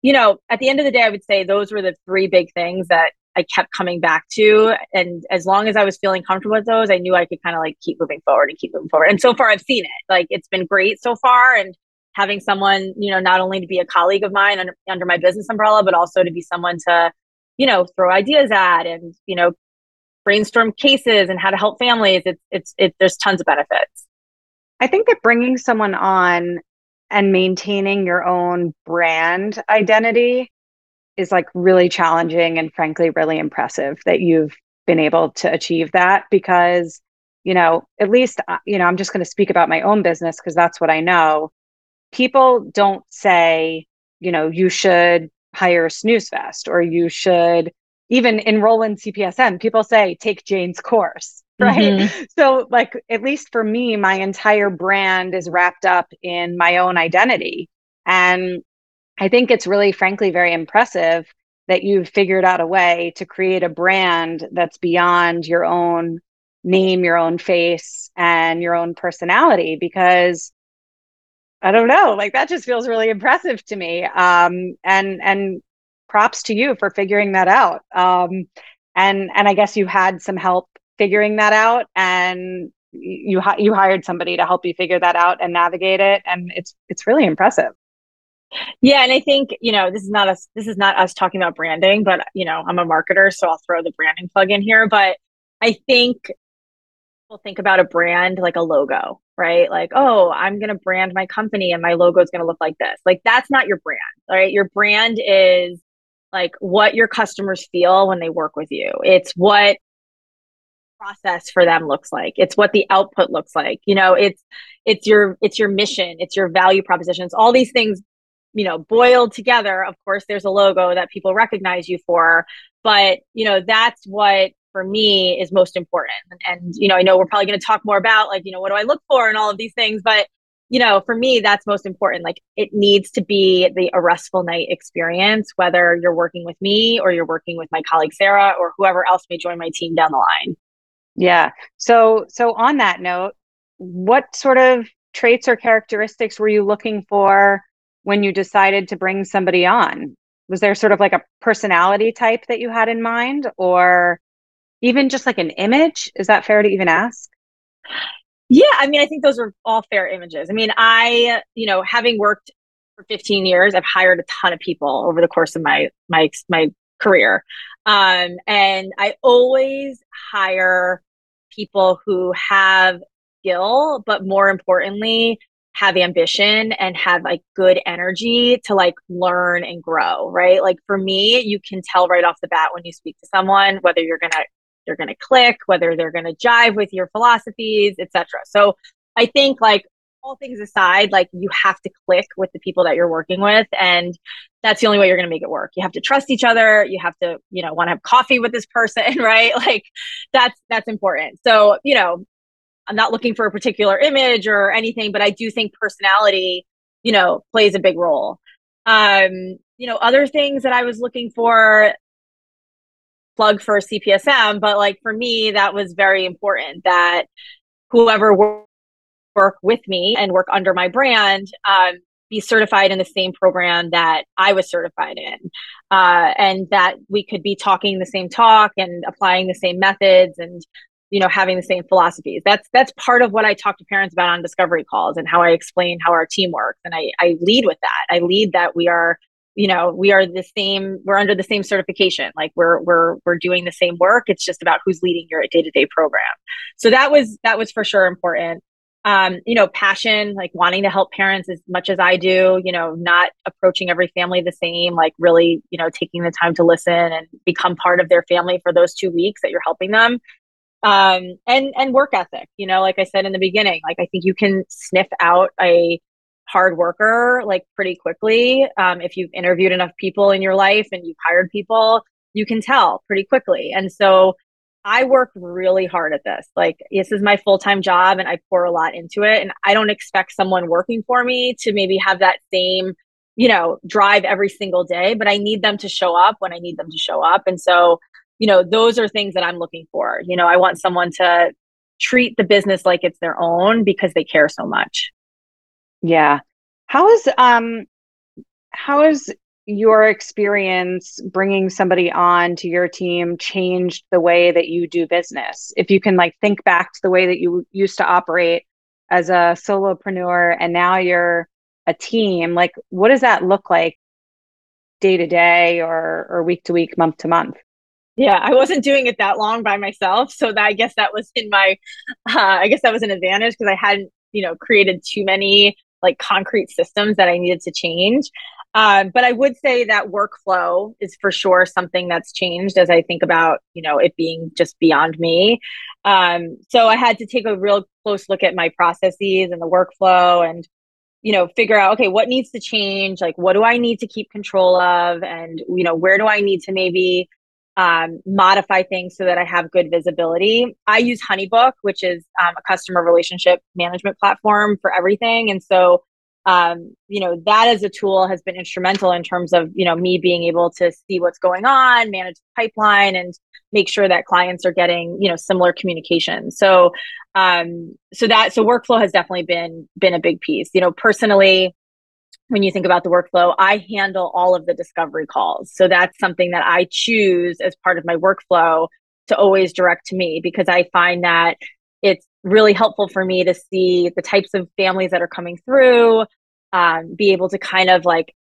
[0.00, 2.28] you know, at the end of the day, I would say those were the three
[2.28, 4.74] big things that I kept coming back to.
[4.92, 7.56] And as long as I was feeling comfortable with those, I knew I could kind
[7.56, 9.06] of like keep moving forward and keep moving forward.
[9.06, 9.90] And so far, I've seen it.
[10.08, 11.56] Like it's been great so far.
[11.56, 11.74] And
[12.14, 15.16] having someone, you know, not only to be a colleague of mine under, under my
[15.16, 17.12] business umbrella, but also to be someone to,
[17.56, 19.52] you know, throw ideas at and, you know,
[20.24, 22.22] brainstorm cases and how to help families.
[22.24, 24.06] It's it's it, there's tons of benefits.
[24.80, 26.60] I think that bringing someone on
[27.10, 30.50] and maintaining your own brand identity
[31.16, 36.24] is like really challenging and frankly really impressive that you've been able to achieve that
[36.30, 37.00] because
[37.44, 40.02] you know at least uh, you know i'm just going to speak about my own
[40.02, 41.50] business because that's what i know
[42.12, 43.86] people don't say
[44.20, 47.72] you know you should hire a snooze fest or you should
[48.12, 51.78] even enroll in CPSM, people say, take Jane's course, right?
[51.78, 52.24] Mm-hmm.
[52.38, 56.98] So, like, at least for me, my entire brand is wrapped up in my own
[56.98, 57.70] identity.
[58.04, 58.62] And
[59.18, 61.26] I think it's really, frankly, very impressive
[61.68, 66.18] that you've figured out a way to create a brand that's beyond your own
[66.64, 70.52] name, your own face, and your own personality because
[71.62, 74.04] I don't know, like that just feels really impressive to me.
[74.04, 75.62] Um, and and
[76.08, 77.82] props to you for figuring that out.
[77.94, 78.46] Um,
[78.96, 84.04] and and I guess you had some help figuring that out, and you you hired
[84.04, 87.72] somebody to help you figure that out and navigate it, and it's it's really impressive.
[88.82, 90.48] Yeah, and I think you know this is not us.
[90.54, 93.60] This is not us talking about branding, but you know I'm a marketer, so I'll
[93.66, 94.88] throw the branding plug in here.
[94.88, 95.16] But
[95.62, 96.30] I think
[97.38, 99.70] think about a brand like a logo, right?
[99.70, 102.60] Like, oh, I'm going to brand my company and my logo is going to look
[102.60, 102.98] like this.
[103.06, 104.52] Like, that's not your brand, right?
[104.52, 105.80] Your brand is
[106.32, 108.90] like what your customers feel when they work with you.
[109.02, 109.76] It's what
[110.98, 112.34] process for them looks like.
[112.36, 113.80] It's what the output looks like.
[113.86, 114.42] You know, it's
[114.84, 117.34] it's your it's your mission, it's your value propositions.
[117.34, 118.00] All these things,
[118.54, 119.84] you know, boiled together.
[119.84, 122.46] Of course, there's a logo that people recognize you for,
[122.82, 126.12] but you know, that's what for me is most important.
[126.30, 128.52] And, and you know, I know we're probably going to talk more about like, you
[128.52, 130.26] know, what do I look for and all of these things, but
[130.72, 132.24] you know, for me, that's most important.
[132.24, 136.98] Like it needs to be the a restful night experience, whether you're working with me
[136.98, 140.12] or you're working with my colleague Sarah or whoever else may join my team down
[140.12, 140.56] the line.
[141.14, 141.50] Yeah.
[141.76, 143.32] So so on that note,
[143.76, 147.60] what sort of traits or characteristics were you looking for
[148.04, 150.16] when you decided to bring somebody on?
[150.48, 154.21] Was there sort of like a personality type that you had in mind or
[154.82, 156.12] even just like an image?
[156.16, 157.30] Is that fair to even ask?
[158.48, 160.50] Yeah, I mean, I think those are all fair images.
[160.50, 162.50] I mean, I, you know, having worked
[162.96, 166.28] for 15 years, I've hired a ton of people over the course of my my
[166.48, 166.68] my
[167.00, 167.44] career.
[167.86, 171.02] Um, and I always hire
[171.50, 173.00] people who have
[173.40, 175.38] skill, but more importantly,
[175.74, 180.62] have ambition and have like good energy to like learn and grow, right?
[180.62, 183.78] Like for me, you can tell right off the bat when you speak to someone
[183.80, 184.44] whether you're going to
[184.86, 188.26] they're going to click, whether they're going to jive with your philosophies, etc.
[188.44, 188.76] So
[189.16, 189.84] I think like
[190.22, 193.66] all things aside, like you have to click with the people that you're working with.
[193.78, 194.16] And
[194.62, 195.72] that's the only way you're going to make it work.
[195.76, 196.84] You have to trust each other.
[196.84, 199.54] You have to, you know, want to have coffee with this person, right?
[199.56, 199.84] Like
[200.32, 201.40] that's, that's important.
[201.44, 202.24] So, you know,
[202.86, 206.66] I'm not looking for a particular image or anything, but I do think personality,
[207.02, 208.38] you know, plays a big role.
[208.86, 211.94] Um, you know, other things that I was looking for,
[213.42, 217.24] plug for CPSM, but like for me, that was very important that
[217.90, 218.66] whoever work,
[219.34, 221.94] work with me and work under my brand um,
[222.30, 225.50] be certified in the same program that I was certified in,
[225.90, 230.38] uh, and that we could be talking the same talk and applying the same methods
[230.38, 230.62] and
[231.10, 232.42] you know having the same philosophies.
[232.44, 235.42] That's that's part of what i talk to parents about on discovery calls and how
[235.42, 238.06] i explain how our team works and i i lead with that.
[238.08, 239.18] I lead that we are
[239.54, 242.32] you know we are the same we're under the same certification.
[242.36, 244.24] Like we're we're we're doing the same work.
[244.26, 246.22] It's just about who's leading your day-to-day program.
[246.76, 248.62] So that was that was for sure important.
[249.04, 252.70] Um you know passion like wanting to help parents as much as i do you
[252.70, 256.62] know not approaching every family the same like really you know taking the time to
[256.62, 260.20] listen and become part of their family for those two weeks that you're helping them.
[260.84, 264.06] Um and and work ethic you know like i said in the beginning like i
[264.06, 266.00] think you can sniff out a
[266.52, 268.66] hard worker like pretty quickly.
[268.76, 272.02] Um, if you've interviewed enough people in your life and you've hired people,
[272.34, 273.72] you can tell pretty quickly.
[273.74, 274.34] And so
[274.84, 276.46] I work really hard at this.
[276.56, 279.40] Like, this is my full time job and I pour a lot into it.
[279.40, 282.94] And I don't expect someone working for me to maybe have that same,
[283.36, 286.58] you know, drive every single day, but I need them to show up when I
[286.58, 287.42] need them to show up.
[287.46, 288.00] And so,
[288.38, 290.20] you know, those are things that I'm looking for.
[290.26, 291.52] You know, I want someone to
[292.00, 295.12] treat the business like it's their own because they care so much.
[296.02, 296.40] Yeah.
[296.86, 297.84] How is um
[298.70, 299.32] how is
[299.66, 305.72] your experience bringing somebody on to your team changed the way that you do business?
[305.76, 308.64] If you can like think back to the way that you used to operate
[309.10, 311.48] as a solopreneur and now you're
[311.86, 313.98] a team, like what does that look like
[315.00, 317.56] day to day or or week to week, month to month?
[318.16, 321.30] Yeah, I wasn't doing it that long by myself, so that I guess that was
[321.34, 321.76] in my
[322.28, 325.76] uh, I guess that was an advantage because I hadn't, you know, created too many
[326.02, 328.30] like concrete systems that I needed to change.
[328.74, 333.02] Um, but I would say that workflow is for sure something that's changed as I
[333.02, 335.60] think about, you know, it being just beyond me.
[336.04, 339.68] Um, so I had to take a real close look at my processes and the
[339.68, 340.66] workflow and,
[341.20, 343.20] you know, figure out, okay, what needs to change?
[343.20, 345.22] Like, what do I need to keep control of?
[345.22, 347.28] And, you know, where do I need to maybe
[347.76, 350.76] um, modify things so that I have good visibility.
[350.86, 355.50] I use Honeybook, which is um, a customer relationship management platform for everything.
[355.50, 356.04] And so,
[356.44, 359.94] um, you know, that as a tool has been instrumental in terms of, you know,
[359.94, 363.32] me being able to see what's going on, manage the pipeline, and
[363.72, 366.50] make sure that clients are getting, you know, similar communication.
[366.50, 366.90] So,
[367.34, 370.68] um, so that, so workflow has definitely been, been a big piece.
[370.74, 371.74] You know, personally,
[372.52, 375.72] when you think about the workflow, I handle all of the discovery calls.
[375.74, 378.88] So that's something that I choose as part of my workflow
[379.28, 381.56] to always direct to me because I find that
[382.02, 386.26] it's really helpful for me to see the types of families that are coming through,
[386.74, 388.34] um, be able to kind of like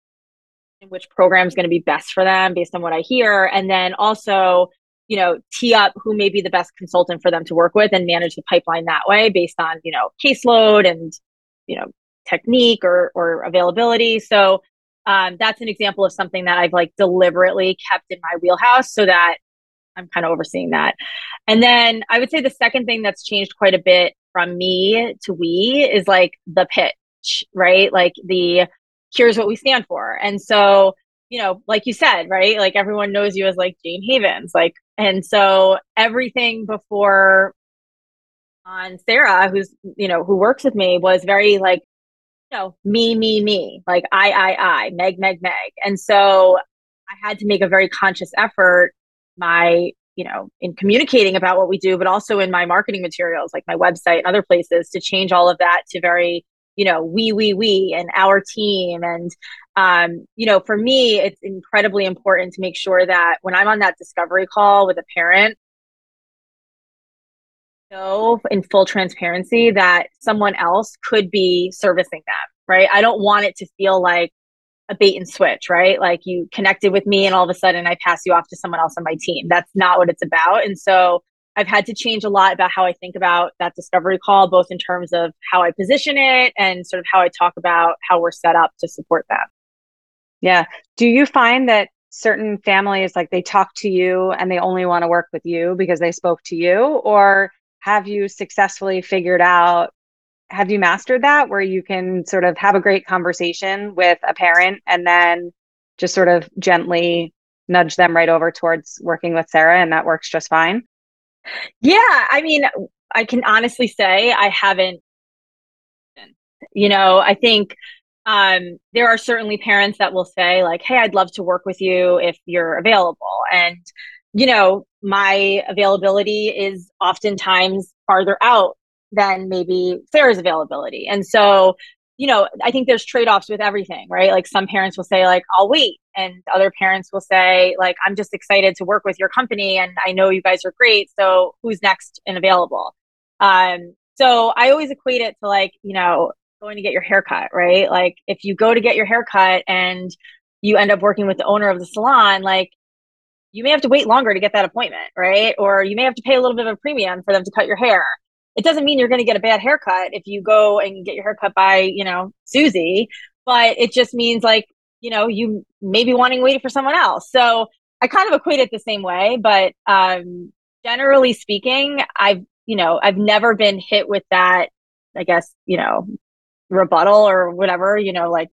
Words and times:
which 0.88 1.10
program 1.10 1.46
is 1.46 1.54
going 1.54 1.64
to 1.64 1.68
be 1.68 1.80
best 1.80 2.12
for 2.12 2.24
them 2.24 2.54
based 2.54 2.74
on 2.74 2.80
what 2.80 2.94
I 2.94 3.00
hear. 3.00 3.44
And 3.44 3.68
then 3.68 3.92
also, 3.92 4.68
you 5.08 5.18
know, 5.18 5.38
tee 5.52 5.74
up 5.74 5.92
who 5.96 6.16
may 6.16 6.30
be 6.30 6.40
the 6.40 6.48
best 6.48 6.70
consultant 6.78 7.20
for 7.20 7.30
them 7.30 7.44
to 7.44 7.54
work 7.54 7.74
with 7.74 7.92
and 7.92 8.06
manage 8.06 8.36
the 8.36 8.42
pipeline 8.48 8.86
that 8.86 9.02
way 9.06 9.28
based 9.28 9.60
on, 9.60 9.80
you 9.84 9.92
know, 9.92 10.10
caseload 10.24 10.88
and, 10.88 11.12
you 11.66 11.76
know, 11.76 11.88
technique 12.28 12.84
or 12.84 13.10
or 13.14 13.42
availability. 13.42 14.20
So 14.20 14.62
um, 15.06 15.36
that's 15.38 15.60
an 15.60 15.68
example 15.68 16.04
of 16.04 16.12
something 16.12 16.44
that 16.44 16.58
I've 16.58 16.72
like 16.72 16.92
deliberately 16.98 17.78
kept 17.90 18.04
in 18.10 18.18
my 18.22 18.36
wheelhouse 18.42 18.92
so 18.92 19.06
that 19.06 19.38
I'm 19.96 20.08
kind 20.08 20.26
of 20.26 20.32
overseeing 20.32 20.70
that. 20.70 20.94
And 21.46 21.62
then 21.62 22.02
I 22.10 22.18
would 22.18 22.30
say 22.30 22.40
the 22.40 22.50
second 22.50 22.86
thing 22.86 23.02
that's 23.02 23.24
changed 23.24 23.56
quite 23.56 23.74
a 23.74 23.78
bit 23.78 24.14
from 24.32 24.56
me 24.56 25.14
to 25.22 25.32
we 25.32 25.88
is 25.90 26.06
like 26.06 26.34
the 26.46 26.66
pitch, 26.70 27.44
right? 27.54 27.92
Like 27.92 28.12
the 28.24 28.68
here's 29.14 29.38
what 29.38 29.48
we 29.48 29.56
stand 29.56 29.86
for. 29.86 30.18
And 30.22 30.40
so, 30.40 30.94
you 31.30 31.40
know, 31.40 31.62
like 31.66 31.86
you 31.86 31.92
said, 31.92 32.28
right? 32.28 32.58
Like 32.58 32.76
everyone 32.76 33.12
knows 33.12 33.34
you 33.34 33.46
as 33.46 33.56
like 33.56 33.76
Jane 33.84 34.02
Havens. 34.06 34.52
Like, 34.54 34.74
and 34.96 35.24
so 35.24 35.78
everything 35.96 36.66
before 36.66 37.54
on 38.66 38.98
Sarah, 39.08 39.48
who's, 39.48 39.74
you 39.96 40.08
know, 40.08 40.24
who 40.24 40.36
works 40.36 40.64
with 40.64 40.74
me 40.74 40.98
was 40.98 41.24
very 41.24 41.58
like 41.58 41.82
know, 42.52 42.76
me, 42.84 43.14
me, 43.14 43.42
me, 43.42 43.82
like 43.87 44.04
I, 44.12 44.30
I, 44.30 44.56
I, 44.84 44.90
Meg, 44.90 45.18
Meg, 45.18 45.42
Meg. 45.42 45.72
And 45.84 45.98
so 45.98 46.58
I 47.08 47.28
had 47.28 47.38
to 47.40 47.46
make 47.46 47.62
a 47.62 47.68
very 47.68 47.88
conscious 47.88 48.30
effort, 48.37 48.94
my, 49.37 49.92
you 50.16 50.24
know, 50.24 50.48
in 50.61 50.74
communicating 50.74 51.37
about 51.37 51.58
what 51.58 51.68
we 51.68 51.78
do, 51.78 51.96
but 51.96 52.06
also 52.06 52.40
in 52.40 52.50
my 52.50 52.66
marketing 52.66 53.02
materials, 53.02 53.52
like 53.52 53.64
my 53.66 53.76
website 53.76 54.18
and 54.18 54.26
other 54.26 54.42
places, 54.42 54.90
to 54.90 55.00
change 55.00 55.32
all 55.32 55.48
of 55.48 55.58
that 55.58 55.82
to 55.90 56.00
very, 56.00 56.44
you 56.76 56.84
know, 56.84 57.02
we, 57.02 57.32
we, 57.32 57.54
we, 57.54 57.94
and 57.96 58.08
our 58.14 58.40
team. 58.40 59.02
And, 59.02 59.30
um, 59.76 60.26
you 60.37 60.46
know, 60.46 60.61
for 60.61 60.76
me, 60.76 61.20
it's 61.20 61.38
incredibly 61.42 62.04
important 62.04 62.54
to 62.54 62.61
make 62.61 62.76
sure 62.76 63.04
that 63.04 63.38
when 63.42 63.54
I'm 63.54 63.68
on 63.68 63.80
that 63.80 63.96
discovery 63.98 64.46
call 64.46 64.87
with 64.87 64.98
a 64.98 65.04
parent, 65.14 65.56
know 67.90 68.40
in 68.51 68.62
full 68.62 68.85
transparency 68.85 69.70
that 69.70 70.09
someone 70.20 70.55
else 70.55 70.96
could 71.05 71.31
be 71.31 71.72
servicing 71.72 72.22
them, 72.27 72.35
right? 72.66 72.88
I 72.92 73.01
don't 73.01 73.20
want 73.20 73.44
it 73.44 73.57
to 73.57 73.66
feel 73.77 74.03
like 74.03 74.33
a 74.88 74.94
bait 74.94 75.16
and 75.16 75.29
switch, 75.29 75.68
right? 75.68 76.01
Like 76.01 76.20
you 76.24 76.48
connected 76.53 76.92
with 76.92 77.07
me 77.07 77.27
and 77.27 77.35
all 77.35 77.44
of 77.44 77.51
a 77.51 77.59
sudden 77.59 77.87
I 77.87 77.96
pass 78.05 78.22
you 78.24 78.33
off 78.33 78.48
to 78.48 78.57
someone 78.57 78.81
else 78.81 78.94
on 78.96 79.05
my 79.05 79.16
team. 79.20 79.46
That's 79.48 79.70
not 79.74 79.98
what 79.98 80.09
it's 80.09 80.24
about. 80.24 80.64
And 80.64 80.79
so 80.79 81.22
I've 81.57 81.66
had 81.66 81.87
to 81.87 81.94
change 81.94 82.24
a 82.24 82.29
lot 82.29 82.53
about 82.53 82.70
how 82.70 82.85
I 82.85 82.92
think 82.92 83.16
about 83.16 83.53
that 83.59 83.74
discovery 83.74 84.18
call, 84.18 84.48
both 84.48 84.66
in 84.70 84.79
terms 84.79 85.12
of 85.12 85.33
how 85.53 85.62
I 85.62 85.72
position 85.72 86.16
it 86.16 86.53
and 86.57 86.87
sort 86.87 87.01
of 87.01 87.07
how 87.12 87.20
I 87.20 87.29
talk 87.37 87.55
about 87.57 87.96
how 88.09 88.20
we're 88.20 88.31
set 88.31 88.55
up 88.55 88.70
to 88.81 88.88
support 88.88 89.27
them. 89.29 89.46
Yeah. 90.40 90.66
Do 90.96 91.07
you 91.07 91.27
find 91.27 91.68
that 91.68 91.88
certain 92.11 92.59
families 92.59 93.14
like 93.14 93.31
they 93.31 93.42
talk 93.42 93.70
to 93.77 93.90
you 93.90 94.31
and 94.31 94.51
they 94.51 94.59
only 94.59 94.87
want 94.87 95.03
to 95.03 95.09
work 95.09 95.27
with 95.33 95.42
you 95.44 95.74
because 95.77 96.01
they 96.01 96.12
spoke 96.12 96.40
to 96.44 96.57
you 96.57 96.81
or 96.81 97.51
have 97.80 98.08
you 98.08 98.28
successfully 98.28 99.02
figured 99.02 99.40
out 99.40 99.92
have 100.50 100.70
you 100.70 100.78
mastered 100.78 101.22
that 101.22 101.48
where 101.48 101.60
you 101.60 101.82
can 101.82 102.24
sort 102.26 102.44
of 102.44 102.56
have 102.56 102.74
a 102.74 102.80
great 102.80 103.06
conversation 103.06 103.94
with 103.94 104.18
a 104.26 104.32
parent 104.32 104.82
and 104.86 105.06
then 105.06 105.52
just 105.98 106.14
sort 106.14 106.28
of 106.28 106.48
gently 106.58 107.34
nudge 107.68 107.96
them 107.96 108.16
right 108.16 108.30
over 108.30 108.50
towards 108.50 108.98
working 109.02 109.34
with 109.34 109.48
Sarah 109.50 109.78
and 109.78 109.92
that 109.92 110.06
works 110.06 110.30
just 110.30 110.48
fine? 110.48 110.84
Yeah, 111.82 112.26
I 112.30 112.40
mean, 112.42 112.64
I 113.14 113.24
can 113.24 113.44
honestly 113.44 113.88
say 113.88 114.32
I 114.32 114.48
haven't 114.48 115.02
you 116.72 116.88
know, 116.88 117.18
I 117.18 117.34
think 117.34 117.74
um, 118.26 118.78
there 118.92 119.08
are 119.08 119.18
certainly 119.18 119.56
parents 119.58 119.98
that 119.98 120.12
will 120.12 120.24
say 120.24 120.62
like, 120.62 120.82
"Hey, 120.82 120.98
I'd 120.98 121.14
love 121.14 121.32
to 121.32 121.42
work 121.42 121.64
with 121.64 121.80
you 121.80 122.18
if 122.18 122.38
you're 122.44 122.76
available." 122.76 123.40
And 123.52 123.78
you 124.32 124.46
know, 124.46 124.84
my 125.02 125.62
availability 125.68 126.48
is 126.48 126.90
oftentimes 127.00 127.92
farther 128.06 128.36
out 128.42 128.76
than 129.12 129.48
maybe 129.48 130.00
Sarah's 130.12 130.38
availability. 130.38 131.06
And 131.08 131.26
so, 131.26 131.76
you 132.18 132.26
know, 132.26 132.48
I 132.62 132.70
think 132.70 132.88
there's 132.88 133.04
trade 133.04 133.28
offs 133.28 133.48
with 133.48 133.60
everything, 133.60 134.06
right? 134.10 134.32
Like 134.32 134.46
some 134.46 134.66
parents 134.66 134.96
will 134.96 135.04
say, 135.04 135.24
like, 135.24 135.44
I'll 135.56 135.68
wait. 135.68 135.98
And 136.16 136.42
other 136.52 136.72
parents 136.76 137.10
will 137.12 137.20
say, 137.20 137.76
like, 137.78 137.96
I'm 138.04 138.16
just 138.16 138.34
excited 138.34 138.74
to 138.76 138.84
work 138.84 139.04
with 139.04 139.18
your 139.18 139.28
company 139.28 139.78
and 139.78 139.92
I 140.04 140.12
know 140.12 140.28
you 140.28 140.42
guys 140.42 140.64
are 140.64 140.74
great. 140.76 141.10
So 141.18 141.54
who's 141.62 141.80
next 141.80 142.20
and 142.26 142.36
available? 142.36 142.94
Um, 143.40 143.94
so 144.16 144.52
I 144.56 144.70
always 144.70 144.90
equate 144.90 145.20
it 145.20 145.36
to 145.40 145.48
like, 145.48 145.72
you 145.82 145.94
know, 145.94 146.32
going 146.60 146.76
to 146.76 146.82
get 146.82 146.92
your 146.92 147.02
haircut, 147.02 147.50
right? 147.52 147.88
Like 147.88 148.16
if 148.26 148.42
you 148.42 148.56
go 148.56 148.74
to 148.74 148.80
get 148.80 148.96
your 148.96 149.06
haircut 149.06 149.62
and 149.68 150.10
you 150.60 150.76
end 150.76 150.90
up 150.90 151.00
working 151.00 151.28
with 151.28 151.38
the 151.38 151.44
owner 151.44 151.68
of 151.68 151.78
the 151.78 151.86
salon, 151.86 152.42
like 152.42 152.70
you 153.52 153.64
may 153.64 153.70
have 153.70 153.80
to 153.82 153.88
wait 153.88 154.06
longer 154.06 154.34
to 154.34 154.40
get 154.40 154.52
that 154.52 154.64
appointment, 154.64 155.11
right? 155.16 155.54
Or 155.58 155.82
you 155.82 155.96
may 155.96 156.04
have 156.04 156.14
to 156.16 156.22
pay 156.22 156.34
a 156.34 156.40
little 156.40 156.56
bit 156.56 156.66
of 156.66 156.74
a 156.74 156.76
premium 156.76 157.22
for 157.22 157.32
them 157.32 157.44
to 157.44 157.50
cut 157.50 157.66
your 157.66 157.76
hair. 157.76 158.04
It 158.56 158.64
doesn't 158.64 158.84
mean 158.84 158.98
you're 158.98 159.08
going 159.08 159.20
to 159.20 159.24
get 159.24 159.37
a 159.37 159.40
bad 159.40 159.61
haircut 159.61 160.11
if 160.12 160.24
you 160.26 160.42
go 160.42 160.80
and 160.80 161.04
get 161.04 161.14
your 161.14 161.24
haircut 161.24 161.54
by, 161.54 161.90
you 161.92 162.04
know, 162.04 162.32
Susie, 162.44 163.08
but 163.46 163.78
it 163.78 163.92
just 163.92 164.14
means 164.14 164.42
like, 164.42 164.66
you 165.00 165.11
know, 165.11 165.28
you 165.28 165.64
may 165.80 166.04
be 166.04 166.12
wanting 166.12 166.40
to 166.40 166.44
wait 166.44 166.61
for 166.61 166.68
someone 166.68 166.96
else. 166.96 167.30
So 167.30 167.66
I 168.00 168.08
kind 168.08 168.28
of 168.28 168.34
equate 168.38 168.61
it 168.61 168.70
the 168.72 168.78
same 168.78 169.02
way, 169.02 169.38
but 169.40 169.72
um, 169.87 170.52
generally 170.84 171.32
speaking, 171.32 172.00
I've, 172.16 172.42
you 172.66 172.76
know, 172.76 172.98
I've 173.02 173.16
never 173.16 173.54
been 173.54 173.78
hit 173.80 174.08
with 174.08 174.24
that, 174.30 174.70
I 175.16 175.24
guess, 175.24 175.52
you 175.66 175.76
know, 175.78 176.06
rebuttal 176.68 177.28
or 177.28 177.50
whatever, 177.50 177.96
you 177.96 178.12
know, 178.12 178.30
like, 178.30 178.48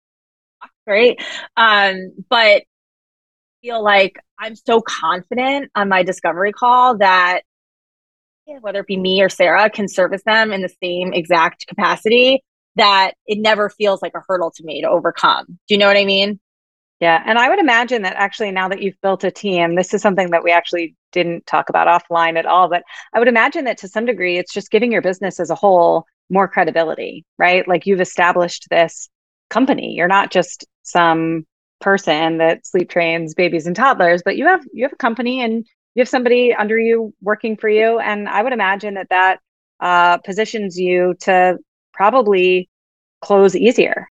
right. 0.88 1.20
Um, 1.58 2.14
but 2.30 2.64
feel 3.62 3.84
like 3.84 4.20
I'm 4.40 4.56
so 4.56 4.82
confident 4.82 5.72
on 5.76 5.90
my 5.90 6.04
discovery 6.04 6.52
call 6.52 6.98
that 6.98 7.42
whether 8.62 8.82
it 8.82 8.88
be 8.88 8.98
me 8.98 9.22
or 9.22 9.30
Sarah 9.30 9.70
can 9.70 9.88
service 9.88 10.22
them 10.26 10.52
in 10.52 10.62
the 10.62 10.74
same 10.84 11.14
exact 11.14 11.66
capacity 11.68 12.44
that 12.76 13.14
it 13.26 13.40
never 13.40 13.70
feels 13.70 14.02
like 14.02 14.14
a 14.16 14.22
hurdle 14.28 14.52
to 14.52 14.64
me 14.64 14.82
to 14.82 14.90
overcome. 14.90 15.46
Do 15.48 15.74
you 15.74 15.78
know 15.78 15.88
what 15.88 15.98
I 15.98 16.06
mean? 16.06 16.40
Yeah. 17.00 17.22
And 17.26 17.38
I 17.38 17.50
would 17.50 17.60
imagine 17.60 18.04
that 18.04 18.16
actually, 18.16 18.52
now 18.52 18.70
that 18.70 18.82
you've 18.82 19.00
built 19.02 19.24
a 19.24 19.32
team, 19.32 19.76
this 19.76 19.94
is 19.94 20.02
something 20.02 20.30
that 20.32 20.44
we 20.44 20.52
actually 20.52 20.96
didn't 21.12 21.46
talk 21.46 21.70
about 21.70 21.88
offline 21.88 22.38
at 22.38 22.46
all. 22.46 22.70
But 22.70 22.84
I 23.14 23.20
would 23.20 23.28
imagine 23.28 23.66
that 23.66 23.78
to 23.80 23.88
some 23.88 24.06
degree, 24.06 24.38
it's 24.38 24.54
just 24.54 24.72
giving 24.72 24.92
your 24.92 25.02
business 25.02 25.40
as 25.40 25.50
a 25.50 25.56
whole 25.56 26.06
more 26.30 26.48
credibility, 26.48 27.26
right? 27.38 27.68
Like 27.68 27.86
you've 27.86 28.02
established 28.02 28.68
this 28.70 29.10
company. 29.50 29.94
You're 29.94 30.08
not 30.08 30.32
just 30.32 30.66
some 30.84 31.46
person 31.82 32.38
that 32.38 32.66
sleep 32.66 32.90
trains 32.90 33.34
babies 33.34 33.68
and 33.68 33.76
toddlers, 33.76 34.22
but 34.24 34.38
you 34.38 34.46
have 34.46 34.64
you 34.74 34.84
have 34.84 34.94
a 34.94 34.98
company 34.98 35.42
and 35.42 35.66
you 35.96 36.02
have 36.02 36.10
somebody 36.10 36.54
under 36.54 36.78
you 36.78 37.14
working 37.22 37.58
for 37.58 37.70
you. 37.70 38.00
And 38.00 38.28
I 38.28 38.44
would 38.44 38.54
imagine 38.54 38.96
that 38.96 39.10
that 39.10 39.40
uh, 39.80 40.18
positions 40.20 40.78
you 40.78 41.16
to 41.22 41.58
probably 41.94 42.70
close 43.22 43.56
easier. 43.56 44.10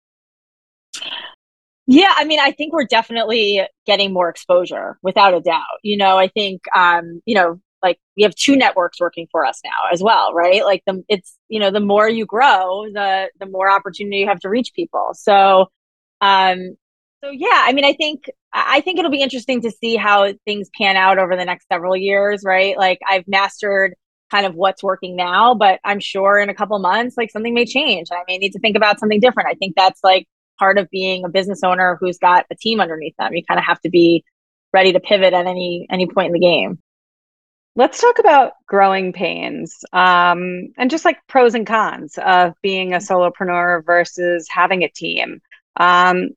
Yeah, 1.86 2.14
I 2.16 2.24
mean, 2.24 2.40
I 2.40 2.52
think 2.52 2.74
we're 2.74 2.86
definitely 2.86 3.62
getting 3.86 4.14
more 4.14 4.30
exposure 4.30 4.98
without 5.02 5.34
a 5.34 5.42
doubt. 5.42 5.80
You 5.84 5.98
know, 5.98 6.18
I 6.18 6.30
think, 6.30 6.62
um, 6.74 7.22
you 7.26 7.36
know, 7.36 7.60
like 7.82 8.00
we 8.16 8.24
have 8.24 8.34
two 8.36 8.56
networks 8.56 9.02
working 9.02 9.28
for 9.30 9.46
us 9.46 9.60
now 9.66 9.92
as 9.92 10.02
well, 10.02 10.34
right? 10.34 10.64
Like 10.64 10.84
the 10.88 11.04
it's 11.10 11.38
you 11.50 11.60
know 11.60 11.70
the 11.70 11.82
more 11.82 12.08
you 12.08 12.26
grow, 12.26 12.86
the 12.94 13.30
the 13.40 13.46
more 13.46 13.70
opportunity 13.70 14.18
you 14.18 14.28
have 14.28 14.40
to 14.40 14.50
reach 14.50 14.72
people. 14.74 15.10
So, 15.14 15.68
um, 16.22 16.78
so 17.24 17.30
yeah, 17.32 17.64
I 17.66 17.72
mean, 17.72 17.86
I 17.86 17.94
think 17.94 18.26
I 18.52 18.82
think 18.82 19.00
it'll 19.00 19.12
be 19.12 19.22
interesting 19.22 19.62
to 19.62 19.72
see 19.72 19.96
how 19.96 20.34
things 20.46 20.70
pan 20.78 20.98
out 20.98 21.18
over 21.18 21.36
the 21.36 21.46
next 21.46 21.68
several 21.72 21.96
years, 21.96 22.44
right? 22.46 22.78
Like 22.78 23.00
I've 23.10 23.28
mastered 23.28 23.94
kind 24.30 24.46
of 24.46 24.56
what's 24.56 24.84
working 24.84 25.16
now, 25.16 25.56
but 25.56 25.80
I'm 25.86 26.00
sure 26.00 26.40
in 26.40 26.50
a 26.50 26.54
couple 26.54 26.78
months, 26.80 27.16
like 27.18 27.32
something 27.32 27.54
may 27.54 27.66
change. 27.66 28.10
I 28.12 28.24
may 28.28 28.38
need 28.38 28.52
to 28.52 28.60
think 28.60 28.76
about 28.76 29.00
something 29.00 29.20
different. 29.20 29.48
I 29.50 29.54
think 29.54 29.76
that's 29.76 30.02
like 30.04 30.28
part 30.60 30.78
of 30.78 30.90
being 30.90 31.24
a 31.24 31.30
business 31.30 31.62
owner 31.64 31.98
who's 32.00 32.18
got 32.18 32.46
a 32.52 32.56
team 32.56 32.82
underneath 32.82 33.16
them. 33.18 33.34
You 33.34 33.44
kind 33.46 33.60
of 33.60 33.66
have 33.66 33.80
to 33.82 33.90
be 33.90 34.26
ready 34.74 34.92
to 34.92 35.00
pivot 35.00 35.34
at 35.34 35.46
any 35.46 35.88
any 35.90 36.08
point 36.08 36.28
in 36.28 36.34
the 36.34 36.40
game. 36.40 36.80
Let's 37.76 38.02
talk 38.02 38.20
about 38.20 38.54
growing 38.68 39.14
pains 39.14 39.78
um, 39.94 40.74
and 40.78 40.92
just 40.92 41.06
like 41.06 41.18
pros 41.28 41.56
and 41.56 41.66
cons 41.66 42.20
of 42.24 42.54
being 42.62 42.94
a 42.94 42.98
solopreneur 42.98 43.84
versus 43.86 44.48
having 44.50 44.84
a 44.84 44.90
team. 44.90 45.40
Um, 45.78 46.30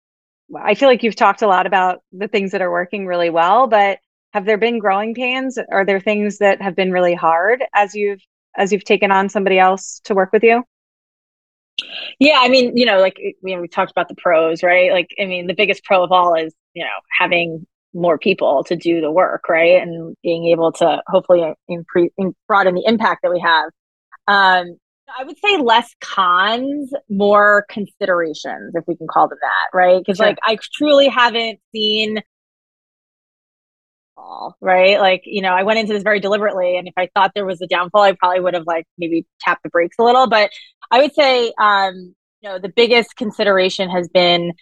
I 0.54 0.74
feel 0.74 0.88
like 0.88 1.02
you've 1.02 1.16
talked 1.16 1.42
a 1.42 1.48
lot 1.48 1.66
about 1.66 2.02
the 2.12 2.28
things 2.28 2.52
that 2.52 2.62
are 2.62 2.70
working 2.70 3.06
really 3.06 3.30
well, 3.30 3.66
but 3.66 3.98
have 4.32 4.44
there 4.44 4.59
been 4.59 4.78
growing 4.78 5.14
pains? 5.14 5.59
Are 5.72 5.85
there 5.85 6.00
things 6.00 6.38
that 6.38 6.61
have 6.61 6.76
been 6.76 6.92
really 6.92 7.14
hard 7.14 7.64
as 7.74 7.94
you've 7.94 8.20
as 8.56 8.72
you've 8.72 8.85
taken 8.85 9.11
on 9.11 9.28
somebody 9.28 9.59
else 9.59 10.00
to 10.04 10.14
work 10.14 10.32
with 10.32 10.42
you? 10.42 10.62
Yeah, 12.18 12.38
I 12.40 12.48
mean, 12.48 12.76
you 12.76 12.87
know, 12.87 13.00
like 13.00 13.18
you 13.18 13.35
know, 13.42 13.61
we 13.61 13.68
talked 13.68 13.90
about 13.90 14.09
the 14.09 14.14
pros, 14.14 14.62
right? 14.62 14.92
Like, 14.92 15.09
I 15.20 15.26
mean, 15.26 15.46
the 15.46 15.54
biggest 15.54 15.85
pro 15.85 16.02
of 16.02 16.12
all 16.12 16.35
is 16.35 16.54
you 16.74 16.85
know 16.85 16.90
having 17.18 17.66
more 17.92 18.18
people 18.18 18.62
to 18.64 18.76
do 18.76 19.00
the 19.00 19.11
work, 19.11 19.48
right, 19.48 19.80
and 19.80 20.16
being 20.22 20.46
able 20.46 20.72
to 20.72 21.02
hopefully 21.06 21.52
increase, 21.68 22.12
broaden 22.46 22.74
the 22.74 22.85
impact 22.87 23.22
that 23.22 23.32
we 23.32 23.40
have. 23.40 23.70
Um, 24.28 24.78
I 25.18 25.24
would 25.24 25.38
say 25.38 25.58
less 25.58 25.94
cons, 26.00 26.92
more 27.08 27.64
considerations, 27.68 28.74
if 28.74 28.84
we 28.86 28.96
can 28.96 29.06
call 29.06 29.28
them 29.28 29.38
that, 29.40 29.76
right? 29.76 29.98
Because 29.98 30.16
sure. 30.16 30.26
like 30.26 30.38
I 30.42 30.58
truly 30.74 31.08
haven't 31.08 31.60
seen 31.74 32.20
all, 34.16 34.56
right? 34.60 34.98
Like, 34.98 35.22
you 35.24 35.42
know, 35.42 35.52
I 35.52 35.62
went 35.62 35.78
into 35.78 35.92
this 35.92 36.02
very 36.02 36.20
deliberately, 36.20 36.76
and 36.76 36.88
if 36.88 36.94
I 36.96 37.08
thought 37.14 37.32
there 37.34 37.46
was 37.46 37.60
a 37.60 37.66
downfall, 37.66 38.02
I 38.02 38.12
probably 38.12 38.40
would 38.40 38.54
have 38.54 38.66
like 38.66 38.86
maybe 38.98 39.26
tapped 39.40 39.62
the 39.62 39.68
brakes 39.68 39.96
a 39.98 40.02
little. 40.02 40.26
But 40.26 40.50
I 40.90 41.00
would 41.00 41.14
say, 41.14 41.52
um, 41.58 42.14
you 42.40 42.48
know, 42.48 42.58
the 42.58 42.68
biggest 42.68 43.16
consideration 43.16 43.90
has 43.90 44.08
been, 44.08 44.52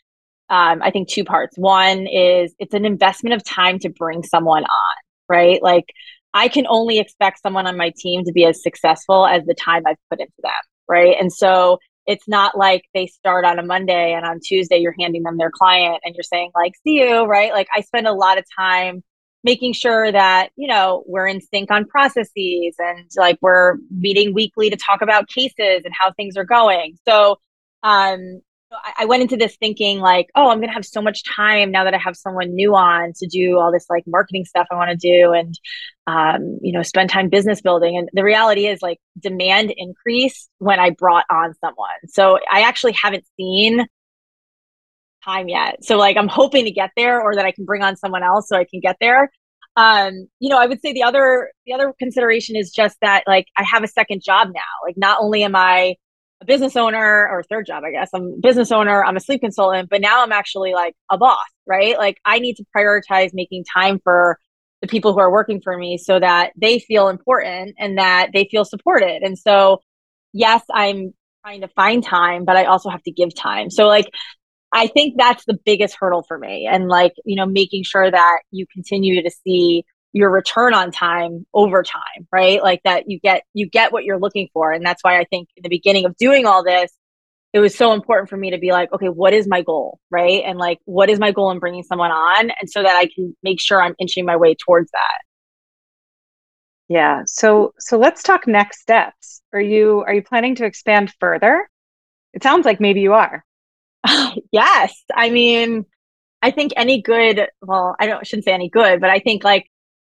um, 0.50 0.82
I 0.82 0.90
think, 0.90 1.08
two 1.08 1.24
parts. 1.24 1.56
One 1.56 2.06
is 2.06 2.54
it's 2.58 2.74
an 2.74 2.84
investment 2.84 3.34
of 3.34 3.44
time 3.44 3.78
to 3.80 3.88
bring 3.88 4.22
someone 4.22 4.64
on, 4.64 4.96
right? 5.28 5.62
Like, 5.62 5.86
I 6.34 6.48
can 6.48 6.66
only 6.68 6.98
expect 6.98 7.40
someone 7.40 7.66
on 7.66 7.76
my 7.76 7.92
team 7.96 8.24
to 8.24 8.32
be 8.32 8.44
as 8.44 8.62
successful 8.62 9.26
as 9.26 9.44
the 9.46 9.54
time 9.54 9.84
I've 9.86 9.96
put 10.10 10.20
into 10.20 10.32
them, 10.42 10.52
right? 10.88 11.16
And 11.18 11.32
so 11.32 11.78
it's 12.06 12.28
not 12.28 12.58
like 12.58 12.82
they 12.92 13.06
start 13.06 13.44
on 13.44 13.58
a 13.58 13.62
Monday 13.62 14.12
and 14.12 14.26
on 14.26 14.40
Tuesday 14.40 14.78
you're 14.78 14.94
handing 14.98 15.22
them 15.22 15.38
their 15.38 15.50
client 15.50 16.00
and 16.04 16.14
you're 16.14 16.24
saying 16.24 16.50
like 16.54 16.72
see 16.82 16.98
you, 17.00 17.24
right? 17.24 17.52
Like 17.52 17.68
I 17.74 17.80
spend 17.80 18.06
a 18.06 18.12
lot 18.12 18.36
of 18.36 18.44
time 18.58 19.02
making 19.44 19.74
sure 19.74 20.10
that 20.10 20.50
you 20.56 20.66
know 20.66 21.04
we're 21.06 21.28
in 21.28 21.40
sync 21.40 21.70
on 21.70 21.84
processes 21.86 22.74
and 22.78 23.08
like 23.16 23.38
we're 23.40 23.76
meeting 23.90 24.34
weekly 24.34 24.70
to 24.70 24.76
talk 24.76 25.02
about 25.02 25.28
cases 25.28 25.82
and 25.84 25.94
how 25.98 26.10
things 26.12 26.36
are 26.36 26.44
going 26.44 26.96
so 27.06 27.36
um 27.82 28.40
I 28.98 29.04
went 29.04 29.22
into 29.22 29.36
this 29.36 29.56
thinking 29.56 30.00
like, 30.00 30.28
oh, 30.34 30.48
I'm 30.48 30.60
gonna 30.60 30.72
have 30.72 30.84
so 30.84 31.02
much 31.02 31.22
time 31.24 31.70
now 31.70 31.84
that 31.84 31.94
I 31.94 31.98
have 31.98 32.16
someone 32.16 32.54
new 32.54 32.74
on 32.74 33.12
to 33.16 33.26
do 33.26 33.58
all 33.58 33.72
this 33.72 33.86
like 33.88 34.04
marketing 34.06 34.44
stuff 34.44 34.66
I 34.70 34.76
want 34.76 34.90
to 34.90 34.96
do 34.96 35.32
and 35.32 35.58
um, 36.06 36.58
you 36.62 36.72
know, 36.72 36.82
spend 36.82 37.10
time 37.10 37.28
business 37.28 37.60
building. 37.60 37.96
And 37.96 38.08
the 38.12 38.24
reality 38.24 38.66
is 38.66 38.82
like 38.82 38.98
demand 39.18 39.72
increased 39.76 40.50
when 40.58 40.78
I 40.78 40.90
brought 40.90 41.24
on 41.30 41.54
someone. 41.60 41.88
So 42.08 42.38
I 42.50 42.62
actually 42.62 42.92
haven't 42.92 43.24
seen 43.36 43.86
time 45.24 45.48
yet. 45.48 45.84
So 45.84 45.96
like 45.96 46.16
I'm 46.16 46.28
hoping 46.28 46.64
to 46.64 46.70
get 46.70 46.90
there 46.96 47.20
or 47.20 47.34
that 47.34 47.44
I 47.44 47.52
can 47.52 47.64
bring 47.64 47.82
on 47.82 47.96
someone 47.96 48.22
else 48.22 48.48
so 48.48 48.56
I 48.56 48.64
can 48.64 48.80
get 48.80 48.96
there. 49.00 49.30
Um, 49.76 50.28
you 50.38 50.50
know, 50.50 50.58
I 50.58 50.66
would 50.66 50.80
say 50.82 50.92
the 50.92 51.02
other 51.02 51.50
the 51.66 51.72
other 51.72 51.92
consideration 51.98 52.54
is 52.54 52.70
just 52.70 52.96
that 53.00 53.24
like 53.26 53.46
I 53.56 53.64
have 53.64 53.82
a 53.82 53.88
second 53.88 54.22
job 54.22 54.48
now. 54.54 54.60
Like 54.86 54.96
not 54.96 55.18
only 55.20 55.42
am 55.42 55.56
I 55.56 55.96
a 56.40 56.44
business 56.44 56.76
owner 56.76 57.28
or 57.28 57.42
third 57.42 57.66
job, 57.66 57.84
I 57.84 57.90
guess. 57.90 58.10
I'm 58.14 58.40
business 58.40 58.72
owner, 58.72 59.04
I'm 59.04 59.16
a 59.16 59.20
sleep 59.20 59.40
consultant, 59.40 59.88
but 59.90 60.00
now 60.00 60.22
I'm 60.22 60.32
actually 60.32 60.72
like 60.72 60.94
a 61.10 61.18
boss, 61.18 61.38
right? 61.66 61.96
Like 61.96 62.18
I 62.24 62.38
need 62.38 62.56
to 62.56 62.64
prioritize 62.76 63.30
making 63.32 63.64
time 63.72 64.00
for 64.02 64.38
the 64.80 64.88
people 64.88 65.12
who 65.12 65.20
are 65.20 65.30
working 65.30 65.60
for 65.62 65.76
me 65.76 65.96
so 65.96 66.18
that 66.18 66.52
they 66.56 66.78
feel 66.78 67.08
important 67.08 67.74
and 67.78 67.98
that 67.98 68.30
they 68.34 68.46
feel 68.50 68.64
supported. 68.64 69.22
And 69.22 69.38
so 69.38 69.80
yes, 70.32 70.62
I'm 70.70 71.14
trying 71.44 71.62
to 71.62 71.68
find 71.68 72.02
time, 72.04 72.44
but 72.44 72.56
I 72.56 72.64
also 72.64 72.90
have 72.90 73.02
to 73.04 73.12
give 73.12 73.34
time. 73.34 73.70
So 73.70 73.86
like 73.86 74.06
I 74.72 74.88
think 74.88 75.14
that's 75.16 75.44
the 75.44 75.56
biggest 75.64 75.96
hurdle 75.98 76.24
for 76.26 76.36
me. 76.36 76.68
And 76.70 76.88
like, 76.88 77.12
you 77.24 77.36
know, 77.36 77.46
making 77.46 77.84
sure 77.84 78.10
that 78.10 78.40
you 78.50 78.66
continue 78.72 79.22
to 79.22 79.30
see 79.30 79.84
your 80.14 80.30
return 80.30 80.72
on 80.74 80.92
time 80.92 81.44
over 81.52 81.82
time, 81.82 82.26
right? 82.32 82.62
Like 82.62 82.80
that 82.84 83.10
you 83.10 83.18
get 83.18 83.42
you 83.52 83.68
get 83.68 83.92
what 83.92 84.04
you're 84.04 84.18
looking 84.18 84.48
for. 84.54 84.72
And 84.72 84.86
that's 84.86 85.02
why 85.02 85.18
I 85.18 85.24
think 85.24 85.48
in 85.56 85.62
the 85.64 85.68
beginning 85.68 86.06
of 86.06 86.16
doing 86.16 86.46
all 86.46 86.64
this, 86.64 86.92
it 87.52 87.58
was 87.58 87.76
so 87.76 87.92
important 87.92 88.30
for 88.30 88.36
me 88.36 88.52
to 88.52 88.58
be 88.58 88.70
like, 88.70 88.92
okay, 88.92 89.08
what 89.08 89.34
is 89.34 89.48
my 89.48 89.62
goal, 89.62 89.98
right? 90.10 90.42
And 90.46 90.56
like, 90.56 90.78
what 90.84 91.10
is 91.10 91.18
my 91.18 91.32
goal 91.32 91.50
in 91.50 91.58
bringing 91.58 91.82
someone 91.82 92.12
on, 92.12 92.52
and 92.60 92.70
so 92.70 92.82
that 92.82 92.96
I 92.96 93.08
can 93.12 93.36
make 93.42 93.60
sure 93.60 93.82
I'm 93.82 93.96
inching 93.98 94.24
my 94.24 94.36
way 94.36 94.54
towards 94.54 94.90
that. 94.92 95.18
Yeah. 96.88 97.22
So 97.26 97.74
so 97.80 97.98
let's 97.98 98.22
talk 98.22 98.46
next 98.46 98.80
steps. 98.82 99.42
Are 99.52 99.60
you 99.60 100.04
are 100.06 100.14
you 100.14 100.22
planning 100.22 100.54
to 100.56 100.64
expand 100.64 101.12
further? 101.18 101.68
It 102.34 102.42
sounds 102.44 102.64
like 102.64 102.80
maybe 102.80 103.00
you 103.00 103.14
are. 103.14 103.44
yes. 104.52 104.94
I 105.12 105.30
mean, 105.30 105.86
I 106.40 106.50
think 106.52 106.72
any 106.76 107.02
good, 107.02 107.48
well, 107.62 107.96
I 107.98 108.06
don't 108.06 108.24
shouldn't 108.26 108.44
say 108.44 108.52
any 108.52 108.68
good, 108.68 109.00
but 109.00 109.10
I 109.10 109.18
think 109.18 109.42
like, 109.42 109.66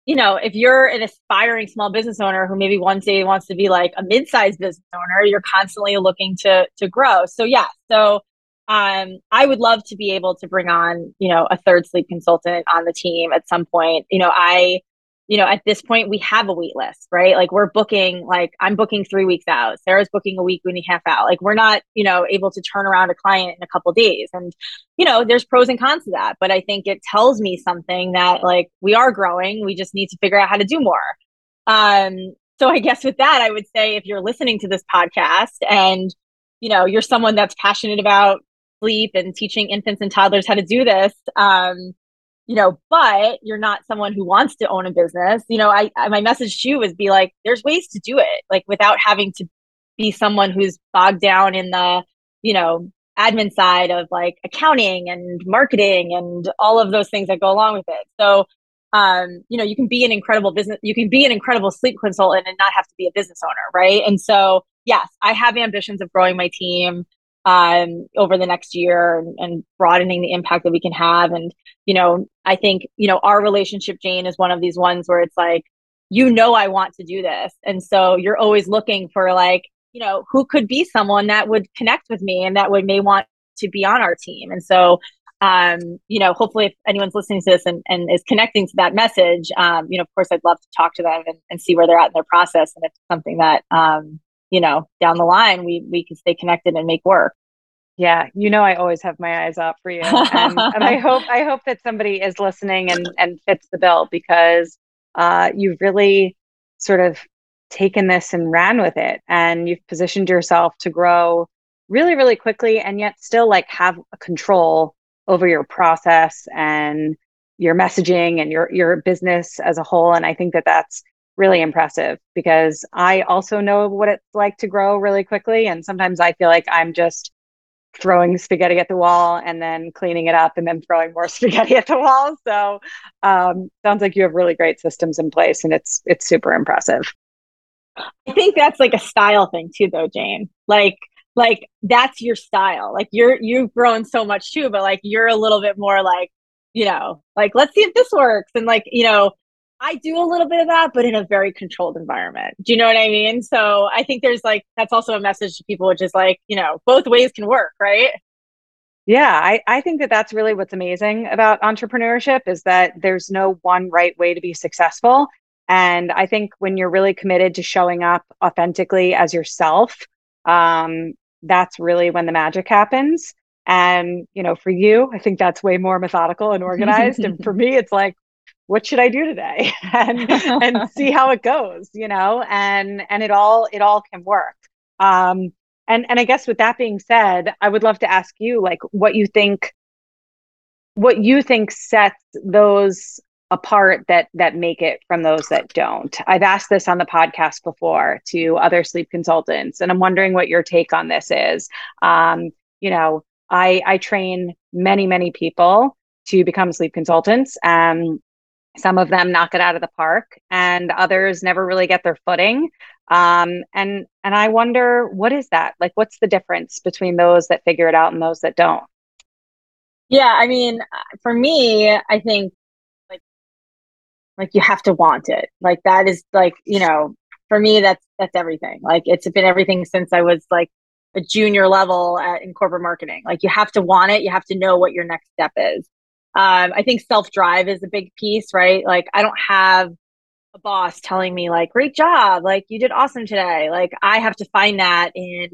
you 0.08 0.16
know, 0.16 0.38
if 0.38 0.56
you're 0.56 0.88
an 0.88 1.04
aspiring 1.04 1.68
small 1.68 1.92
business 1.92 2.22
owner 2.22 2.48
who 2.48 2.56
maybe 2.56 2.78
one 2.78 3.00
day 3.00 3.26
wants 3.26 3.46
to 3.48 3.56
be 3.56 3.68
like 3.68 3.92
a 3.98 4.04
mid-sized 4.04 4.58
business 4.58 4.82
owner, 4.96 5.26
you're 5.26 5.44
constantly 5.54 5.98
looking 5.98 6.36
to 6.40 6.66
to 6.78 6.88
grow. 6.88 7.26
So 7.26 7.44
yeah. 7.44 7.68
So 7.92 8.22
um, 8.70 9.20
I 9.32 9.46
would 9.46 9.60
love 9.60 9.84
to 9.88 9.98
be 9.98 10.12
able 10.12 10.36
to 10.36 10.48
bring 10.48 10.70
on, 10.70 11.14
you 11.20 11.30
know, 11.30 11.46
a 11.52 11.58
third 11.58 11.86
sleep 11.86 12.08
consultant 12.08 12.66
on 12.74 12.86
the 12.86 12.94
team 12.94 13.34
at 13.34 13.50
some 13.50 13.66
point. 13.66 14.06
You 14.10 14.20
know, 14.20 14.32
I 14.34 14.80
you 15.28 15.38
know, 15.38 15.46
at 15.46 15.62
this 15.66 15.82
point 15.82 16.10
we 16.10 16.20
have 16.20 16.48
a 16.48 16.54
wait 16.54 16.76
list, 16.76 17.08
right? 17.12 17.36
Like 17.36 17.52
we're 17.52 17.70
booking, 17.70 18.26
like 18.26 18.54
I'm 18.62 18.76
booking 18.76 19.04
three 19.04 19.26
weeks 19.26 19.46
out. 19.48 19.78
Sarah's 19.82 20.08
booking 20.12 20.38
a 20.40 20.44
week, 20.44 20.62
and 20.64 20.78
a 20.78 20.84
half 20.88 21.02
out. 21.06 21.26
Like 21.26 21.42
we're 21.42 21.54
not, 21.54 21.82
you 21.96 22.04
know, 22.04 22.26
able 22.30 22.50
to 22.52 22.62
turn 22.62 22.86
around 22.86 23.10
a 23.10 23.16
client 23.16 23.56
in 23.58 23.64
a 23.64 23.68
couple 23.68 23.92
days. 23.92 24.30
And, 24.32 24.54
you 24.96 25.06
know, 25.06 25.26
there's 25.26 25.44
pros 25.44 25.68
and 25.68 25.80
cons 25.80 26.06
to 26.06 26.12
that. 26.12 26.36
But 26.40 26.52
I 26.52 26.62
think 26.62 26.88
it 26.88 27.02
tells 27.04 27.42
me 27.42 27.58
something 27.58 28.14
that 28.14 28.42
like 28.42 28.70
we 28.80 28.96
are 28.96 29.12
growing. 29.12 29.66
We 29.66 29.76
just 29.76 29.94
need 29.94 30.08
to 30.08 30.18
figure 30.22 30.40
out 30.40 30.50
how 30.50 30.58
to 30.58 30.64
do 30.64 30.80
more. 30.80 31.02
Um, 31.68 32.34
so 32.60 32.70
I 32.70 32.80
guess 32.80 33.04
with 33.04 33.18
that, 33.18 33.42
I 33.42 33.52
would 33.52 33.66
say 33.76 33.98
if 33.98 34.06
you're 34.06 34.22
listening 34.22 34.60
to 34.60 34.68
this 34.68 34.84
podcast 34.94 35.58
and, 35.70 36.10
you 36.62 36.70
know, 36.70 36.86
you're 36.86 37.02
someone 37.02 37.36
that's 37.36 37.56
passionate 37.62 38.00
about 38.00 38.42
sleep 38.80 39.12
and 39.14 39.36
teaching 39.36 39.70
infants 39.70 40.02
and 40.02 40.12
toddlers 40.12 40.48
how 40.48 40.56
to 40.56 40.62
do 40.62 40.84
this, 40.84 41.14
um, 41.36 41.94
you 42.48 42.56
know, 42.56 42.80
but 42.90 43.40
you're 43.44 43.58
not 43.58 43.86
someone 43.86 44.14
who 44.14 44.26
wants 44.26 44.56
to 44.56 44.68
own 44.68 44.86
a 44.86 44.92
business, 44.92 45.44
you 45.50 45.58
know, 45.58 45.70
I, 45.70 45.92
I 45.98 46.08
my 46.08 46.22
message 46.22 46.62
to 46.62 46.70
you 46.70 46.82
is 46.82 46.94
be 46.94 47.10
like, 47.10 47.34
there's 47.46 47.64
ways 47.64 47.88
to 47.90 48.00
do 48.00 48.18
it, 48.18 48.44
like 48.50 48.64
without 48.68 48.98
having 49.04 49.34
to 49.38 49.46
be 49.98 50.12
someone 50.12 50.52
who's 50.52 50.80
bogged 50.94 51.22
down 51.22 51.56
in 51.56 51.72
the, 51.72 52.04
you 52.42 52.54
know, 52.54 52.90
admin 53.20 53.52
side 53.52 53.92
of 53.92 54.08
like 54.12 54.38
accounting 54.46 55.10
and 55.10 55.42
marketing 55.46 56.16
and 56.16 56.50
all 56.60 56.80
of 56.80 56.92
those 56.92 57.10
things 57.10 57.28
that 57.28 57.40
go 57.40 57.52
along 57.52 57.74
with 57.74 57.86
it. 57.88 58.08
So, 58.20 58.46
um, 58.94 59.44
you 59.50 59.58
know, 59.58 59.64
you 59.64 59.76
can 59.76 59.88
be 59.88 60.06
an 60.06 60.12
incredible 60.12 60.54
business, 60.54 60.78
you 60.82 60.96
can 60.96 61.10
be 61.10 61.26
an 61.26 61.32
incredible 61.32 61.72
sleep 61.72 61.98
consultant 62.02 62.48
and 62.48 62.56
not 62.58 62.72
have 62.74 62.86
to 62.86 62.94
be 62.98 63.08
a 63.08 63.12
business 63.14 63.42
owner, 63.44 63.54
right? 63.74 64.04
And 64.06 64.22
so, 64.22 64.64
yes, 64.86 65.08
I 65.22 65.34
have 65.34 65.58
ambitions 65.58 66.00
of 66.00 66.12
growing 66.14 66.38
my 66.38 66.50
team 66.54 67.06
um, 67.48 68.08
over 68.18 68.38
the 68.38 68.46
next 68.46 68.76
year 68.76 69.20
and, 69.20 69.36
and, 69.40 69.64
broadening 69.78 70.22
the 70.22 70.34
impact 70.34 70.66
that 70.66 70.72
we 70.72 70.82
can 70.82 70.92
have. 70.92 71.32
And, 71.32 71.54
you 71.86 71.94
know, 71.94 72.26
I 72.44 72.58
think, 72.58 72.84
you 72.98 73.08
know, 73.08 73.22
our 73.24 73.42
relationship, 73.42 74.00
Jane, 74.02 74.26
is 74.26 74.38
one 74.38 74.52
of 74.52 74.60
these 74.60 74.78
ones 74.78 75.08
where 75.08 75.22
it's 75.22 75.38
like, 75.38 75.64
you 76.10 76.30
know, 76.30 76.54
I 76.54 76.68
want 76.68 76.96
to 76.96 77.06
do 77.06 77.22
this. 77.22 77.54
And 77.64 77.82
so 77.82 78.18
you're 78.18 78.38
always 78.38 78.68
looking 78.68 79.08
for 79.14 79.34
like, 79.34 79.64
you 79.94 80.02
know, 80.02 80.26
who 80.30 80.46
could 80.46 80.68
be 80.68 80.84
someone 80.84 81.28
that 81.28 81.48
would 81.48 81.74
connect 81.74 82.08
with 82.10 82.22
me 82.22 82.44
and 82.44 82.58
that 82.58 82.70
would 82.70 82.86
may 82.86 83.00
want 83.00 83.28
to 83.60 83.70
be 83.70 83.86
on 83.86 84.02
our 84.02 84.18
team. 84.22 84.52
And 84.52 84.62
so, 84.62 85.00
um, 85.40 85.80
you 86.10 86.20
know, 86.20 86.34
hopefully 86.34 86.66
if 86.66 86.74
anyone's 86.86 87.16
listening 87.16 87.40
to 87.44 87.52
this 87.52 87.66
and, 87.66 87.82
and 87.88 88.12
is 88.12 88.24
connecting 88.28 88.68
to 88.68 88.74
that 88.76 88.94
message, 88.94 89.52
um, 89.56 89.88
you 89.90 89.98
know, 89.98 90.04
of 90.04 90.14
course, 90.16 90.28
I'd 90.32 90.42
love 90.44 90.60
to 90.60 90.68
talk 90.76 90.96
to 90.96 91.04
them 91.04 91.24
and, 91.26 91.38
and 91.50 91.62
see 91.62 91.78
where 91.78 91.88
they're 91.88 91.98
at 91.98 92.08
in 92.08 92.14
their 92.14 92.24
process. 92.24 92.74
And 92.76 92.84
if 92.84 92.92
it's 92.92 93.08
something 93.10 93.38
that, 93.38 93.64
um, 93.72 94.20
you 94.50 94.62
know, 94.62 94.88
down 95.02 95.18
the 95.18 95.26
line, 95.26 95.64
we 95.66 95.86
we 95.90 96.06
can 96.06 96.16
stay 96.18 96.36
connected 96.36 96.76
and 96.76 96.86
make 96.86 97.02
work. 97.06 97.34
Yeah, 97.98 98.28
you 98.36 98.50
know, 98.50 98.62
I 98.64 98.76
always 98.76 99.02
have 99.02 99.20
my 99.20 99.46
eyes 99.46 99.58
out 99.58 99.76
for 99.82 99.90
you, 99.92 100.02
and, 100.02 100.58
and 100.58 100.84
I 100.84 100.98
hope 100.98 101.24
I 101.30 101.44
hope 101.44 101.62
that 101.66 101.82
somebody 101.82 102.22
is 102.22 102.40
listening 102.40 102.92
and 102.92 103.10
and 103.18 103.40
fits 103.48 103.68
the 103.72 103.78
bill 103.78 104.08
because 104.12 104.78
uh, 105.16 105.52
you've 105.56 105.82
really 105.82 106.36
sort 106.78 107.00
of 107.00 107.20
taken 107.70 108.08
this 108.08 108.34
and 108.34 108.52
ran 108.52 108.82
with 108.82 108.98
it, 108.98 109.22
and 109.28 109.68
you've 109.68 109.86
positioned 109.88 110.30
yourself 110.30 110.74
to 110.80 110.90
grow 110.90 111.48
really 111.90 112.16
really 112.16 112.36
quickly, 112.36 112.80
and 112.80 113.00
yet 113.00 113.16
still 113.20 113.50
like 113.50 113.68
have 113.70 113.98
control 114.20 114.94
over 115.28 115.48
your 115.48 115.64
process 115.64 116.48
and 116.56 117.16
your 117.58 117.76
messaging 117.76 118.40
and 118.42 118.52
your 118.52 118.72
your 118.72 118.98
business 118.98 119.60
as 119.60 119.78
a 119.78 119.84
whole. 119.84 120.14
And 120.14 120.26
I 120.26 120.34
think 120.34 120.54
that 120.54 120.66
that's 120.66 121.04
really 121.38 121.62
impressive 121.62 122.18
because 122.36 122.84
I 122.94 123.22
also 123.22 123.62
know 123.62 123.88
what 123.88 124.10
it's 124.10 124.24
like 124.34 124.58
to 124.58 124.68
grow 124.68 124.98
really 124.98 125.24
quickly. 125.24 125.68
And 125.68 125.86
sometimes 125.86 126.20
I 126.20 126.34
feel 126.34 126.50
like 126.50 126.66
I'm 126.70 126.94
just 126.94 127.32
throwing 128.00 128.38
spaghetti 128.38 128.80
at 128.80 128.88
the 128.88 128.98
wall 128.98 129.42
and 129.44 129.62
then 129.62 129.92
cleaning 129.92 130.28
it 130.28 130.36
up 130.36 130.58
and 130.58 130.68
then 130.68 130.82
throwing 130.82 131.14
more 131.14 131.28
spaghetti 131.28 131.76
at 131.76 131.88
the 131.88 131.98
wall. 131.98 132.36
So 132.48 132.80
um, 133.24 133.70
sounds 133.86 134.02
like 134.02 134.16
you 134.16 134.24
have 134.24 134.34
really 134.34 134.56
great 134.56 134.80
systems 134.80 135.20
in 135.20 135.32
place 135.32 135.64
and 135.64 135.74
it's 135.74 136.02
it's 136.06 136.28
super 136.28 136.54
impressive. 136.54 137.04
I 138.28 138.34
think 138.34 138.56
that's 138.56 138.80
like 138.80 138.94
a 138.94 139.00
style 139.00 139.48
thing 139.48 139.72
too 139.76 139.90
though, 139.92 140.08
Jane. 140.08 140.50
Like 140.68 140.98
like 141.36 141.70
that's 141.84 142.22
your 142.22 142.36
style. 142.36 142.94
Like 142.94 143.10
you're 143.12 143.38
you've 143.40 143.74
grown 143.74 144.06
so 144.06 144.26
much 144.26 144.52
too, 144.54 144.70
but 144.70 144.82
like 144.82 145.00
you're 145.04 145.28
a 145.28 145.36
little 145.36 145.62
bit 145.62 145.78
more 145.78 146.04
like, 146.04 146.32
you 146.74 146.86
know, 146.86 147.24
like 147.36 147.52
let's 147.56 147.74
see 147.74 147.82
if 147.82 147.94
this 147.94 148.12
works. 148.12 148.52
And 148.56 148.66
like, 148.66 148.84
you 148.88 149.04
know, 149.04 149.32
I 149.80 149.96
do 149.96 150.18
a 150.18 150.26
little 150.26 150.48
bit 150.48 150.60
of 150.60 150.68
that, 150.68 150.92
but 150.94 151.06
in 151.06 151.16
a 151.16 151.24
very 151.24 151.54
controlled 151.54 151.98
environment. 151.98 152.56
Do 152.62 152.74
you 152.74 152.78
know 152.78 152.88
what 152.88 152.98
I 152.98 153.10
mean? 153.10 153.44
So 153.44 153.90
I 153.94 154.04
think 154.04 154.24
there's 154.24 154.44
like, 154.44 154.66
that's 154.76 154.92
also 154.92 155.14
a 155.14 155.20
message 155.20 155.58
to 155.58 155.64
people, 155.66 155.88
which 155.88 156.02
is 156.02 156.12
like, 156.14 156.40
you 156.48 156.56
know, 156.56 156.82
both 156.86 157.06
ways 157.06 157.32
can 157.32 157.46
work, 157.46 157.74
right? 157.80 158.12
Yeah, 159.06 159.40
I, 159.42 159.62
I 159.68 159.82
think 159.82 160.02
that 160.02 160.10
that's 160.10 160.34
really 160.34 160.54
what's 160.54 160.74
amazing 160.74 161.28
about 161.28 161.62
entrepreneurship 161.62 162.42
is 162.46 162.64
that 162.64 162.94
there's 162.98 163.30
no 163.30 163.60
one 163.62 163.90
right 163.90 164.18
way 164.18 164.34
to 164.34 164.42
be 164.42 164.54
successful. 164.54 165.28
And 165.70 166.12
I 166.12 166.26
think 166.26 166.52
when 166.60 166.76
you're 166.76 166.90
really 166.90 167.14
committed 167.14 167.56
to 167.56 167.64
showing 167.64 168.04
up 168.04 168.24
authentically 168.44 169.14
as 169.14 169.34
yourself, 169.34 169.98
um, 170.46 171.14
that's 171.44 171.80
really 171.80 172.10
when 172.10 172.26
the 172.26 172.32
magic 172.32 172.68
happens. 172.68 173.34
And, 173.66 174.28
you 174.34 174.44
know, 174.44 174.56
for 174.56 174.72
you, 174.72 175.10
I 175.14 175.20
think 175.20 175.40
that's 175.40 175.62
way 175.62 175.78
more 175.78 176.00
methodical 176.00 176.52
and 176.52 176.64
organized. 176.64 177.20
and 177.20 177.42
for 177.44 177.54
me, 177.54 177.76
it's 177.76 177.92
like, 177.92 178.16
what 178.68 178.86
should 178.86 179.00
I 179.00 179.10
do 179.10 179.26
today 179.26 179.72
and 179.94 180.30
and 180.30 180.90
see 180.96 181.12
how 181.12 181.32
it 181.32 181.42
goes, 181.42 181.90
you 181.94 182.08
know, 182.08 182.44
and 182.48 183.02
and 183.10 183.24
it 183.24 183.32
all 183.32 183.68
it 183.72 183.82
all 183.82 184.02
can 184.02 184.24
work. 184.24 184.56
Um 185.00 185.54
and 185.88 186.06
and 186.10 186.20
I 186.20 186.26
guess 186.26 186.48
with 186.48 186.60
that 186.60 186.78
being 186.78 187.00
said, 187.00 187.54
I 187.60 187.70
would 187.70 187.84
love 187.84 188.00
to 188.00 188.12
ask 188.12 188.36
you 188.38 188.62
like 188.62 188.80
what 188.92 189.16
you 189.16 189.26
think 189.26 189.74
what 190.94 191.24
you 191.24 191.42
think 191.42 191.72
sets 191.72 192.24
those 192.44 193.20
apart 193.50 194.04
that 194.10 194.28
that 194.34 194.56
make 194.56 194.82
it 194.82 195.00
from 195.08 195.24
those 195.24 195.48
that 195.48 195.70
don't. 195.70 196.18
I've 196.28 196.44
asked 196.44 196.70
this 196.70 196.88
on 196.90 196.98
the 196.98 197.06
podcast 197.06 197.64
before 197.64 198.22
to 198.28 198.58
other 198.58 198.84
sleep 198.84 199.10
consultants 199.10 199.80
and 199.80 199.90
I'm 199.90 200.00
wondering 200.00 200.34
what 200.34 200.50
your 200.50 200.64
take 200.64 200.92
on 200.94 201.08
this 201.08 201.32
is. 201.32 201.70
Um 202.02 202.52
you 202.82 202.90
know, 202.90 203.24
I 203.50 203.82
I 203.86 203.98
train 203.98 204.54
many 204.74 205.08
many 205.08 205.32
people 205.32 205.96
to 206.28 206.44
become 206.44 206.74
sleep 206.74 206.94
consultants. 206.94 207.58
Um, 207.64 208.22
some 208.78 208.98
of 208.98 209.10
them 209.10 209.32
knock 209.32 209.54
it 209.54 209.62
out 209.62 209.76
of 209.76 209.82
the 209.82 209.90
park, 209.98 210.40
and 210.52 210.92
others 210.92 211.44
never 211.44 211.66
really 211.66 211.88
get 211.88 212.04
their 212.04 212.18
footing. 212.26 212.70
Um, 213.10 213.64
and 213.74 214.06
and 214.24 214.36
I 214.36 214.50
wonder 214.50 215.08
what 215.08 215.32
is 215.32 215.48
that 215.50 215.76
like? 215.80 215.94
What's 215.96 216.20
the 216.20 216.28
difference 216.28 216.80
between 216.80 217.16
those 217.16 217.48
that 217.48 217.64
figure 217.64 217.88
it 217.88 217.96
out 217.96 218.14
and 218.14 218.22
those 218.22 218.42
that 218.42 218.56
don't? 218.56 218.84
Yeah, 220.10 220.34
I 220.38 220.48
mean, 220.48 220.80
for 221.22 221.34
me, 221.34 221.90
I 221.92 222.20
think 222.20 222.54
like 223.10 223.22
like 224.38 224.50
you 224.54 224.62
have 224.62 224.82
to 224.84 224.94
want 224.94 225.30
it. 225.30 225.50
Like 225.62 225.80
that 225.86 226.08
is 226.08 226.24
like 226.34 226.54
you 226.66 226.80
know, 226.80 227.16
for 227.50 227.60
me, 227.60 227.82
that's 227.82 228.06
that's 228.20 228.36
everything. 228.36 228.80
Like 228.84 229.04
it's 229.06 229.30
been 229.30 229.46
everything 229.46 229.86
since 229.86 230.12
I 230.14 230.22
was 230.22 230.46
like 230.52 230.70
a 231.16 231.22
junior 231.22 231.68
level 231.68 232.20
at, 232.20 232.42
in 232.44 232.54
corporate 232.54 232.82
marketing. 232.84 233.24
Like 233.26 233.44
you 233.44 233.50
have 233.50 233.72
to 233.74 233.82
want 233.82 234.12
it. 234.12 234.22
You 234.24 234.32
have 234.32 234.46
to 234.46 234.58
know 234.58 234.78
what 234.78 234.94
your 234.94 235.06
next 235.06 235.30
step 235.34 235.52
is. 235.58 235.88
Um, 236.38 236.72
I 236.76 236.84
think 236.84 237.02
self 237.02 237.32
drive 237.32 237.68
is 237.68 237.82
a 237.84 237.88
big 237.88 238.14
piece, 238.16 238.54
right? 238.54 238.86
Like, 238.86 239.08
I 239.12 239.24
don't 239.24 239.40
have 239.50 239.92
a 240.56 240.60
boss 240.60 241.02
telling 241.02 241.34
me, 241.34 241.50
like, 241.50 241.72
great 241.72 241.96
job, 241.96 242.44
like, 242.44 242.66
you 242.70 242.80
did 242.80 242.92
awesome 242.92 243.26
today. 243.26 243.70
Like, 243.72 243.92
I 244.04 244.20
have 244.20 244.36
to 244.36 244.46
find 244.54 244.80
that 244.80 245.12
in, 245.16 245.50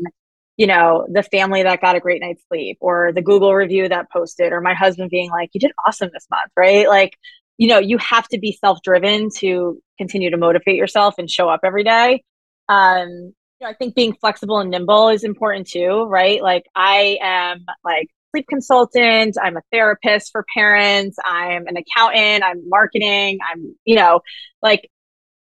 you 0.58 0.68
know, 0.68 1.08
the 1.10 1.24
family 1.24 1.64
that 1.64 1.80
got 1.80 1.96
a 1.96 2.02
great 2.02 2.22
night's 2.22 2.44
sleep 2.50 2.78
or 2.82 3.14
the 3.14 3.22
Google 3.22 3.56
review 3.56 3.88
that 3.88 4.12
posted 4.12 4.52
or 4.52 4.60
my 4.60 4.74
husband 4.74 5.10
being 5.10 5.30
like, 5.30 5.52
you 5.54 5.62
did 5.62 5.72
awesome 5.88 6.10
this 6.14 6.28
month, 6.30 6.52
right? 6.58 6.90
Like, 6.90 7.18
you 7.58 7.68
know, 7.70 7.80
you 7.80 7.98
have 8.00 8.28
to 8.30 8.40
be 8.40 8.52
self 8.52 8.82
driven 8.84 9.30
to 9.38 9.82
continue 9.98 10.32
to 10.32 10.38
motivate 10.38 10.76
yourself 10.76 11.16
and 11.18 11.30
show 11.30 11.48
up 11.48 11.62
every 11.64 11.86
day. 11.86 12.24
Um, 12.68 13.34
I 13.64 13.74
think 13.74 13.96
being 13.96 14.16
flexible 14.20 14.60
and 14.60 14.70
nimble 14.70 15.10
is 15.10 15.24
important 15.24 15.68
too, 15.70 16.04
right? 16.10 16.42
Like 16.42 16.66
I 16.76 17.18
am 17.22 17.66
like 17.86 18.10
sleep 18.34 18.48
consultant, 18.48 19.38
I'm 19.42 19.58
a 19.58 19.62
therapist 19.72 20.32
for 20.32 20.46
parents, 20.54 21.18
I'm 21.24 21.68
an 21.68 21.78
accountant, 21.78 22.44
I'm 22.44 22.68
marketing, 22.68 23.38
I'm, 23.52 23.76
you 23.86 23.96
know, 23.96 24.22
like 24.62 24.90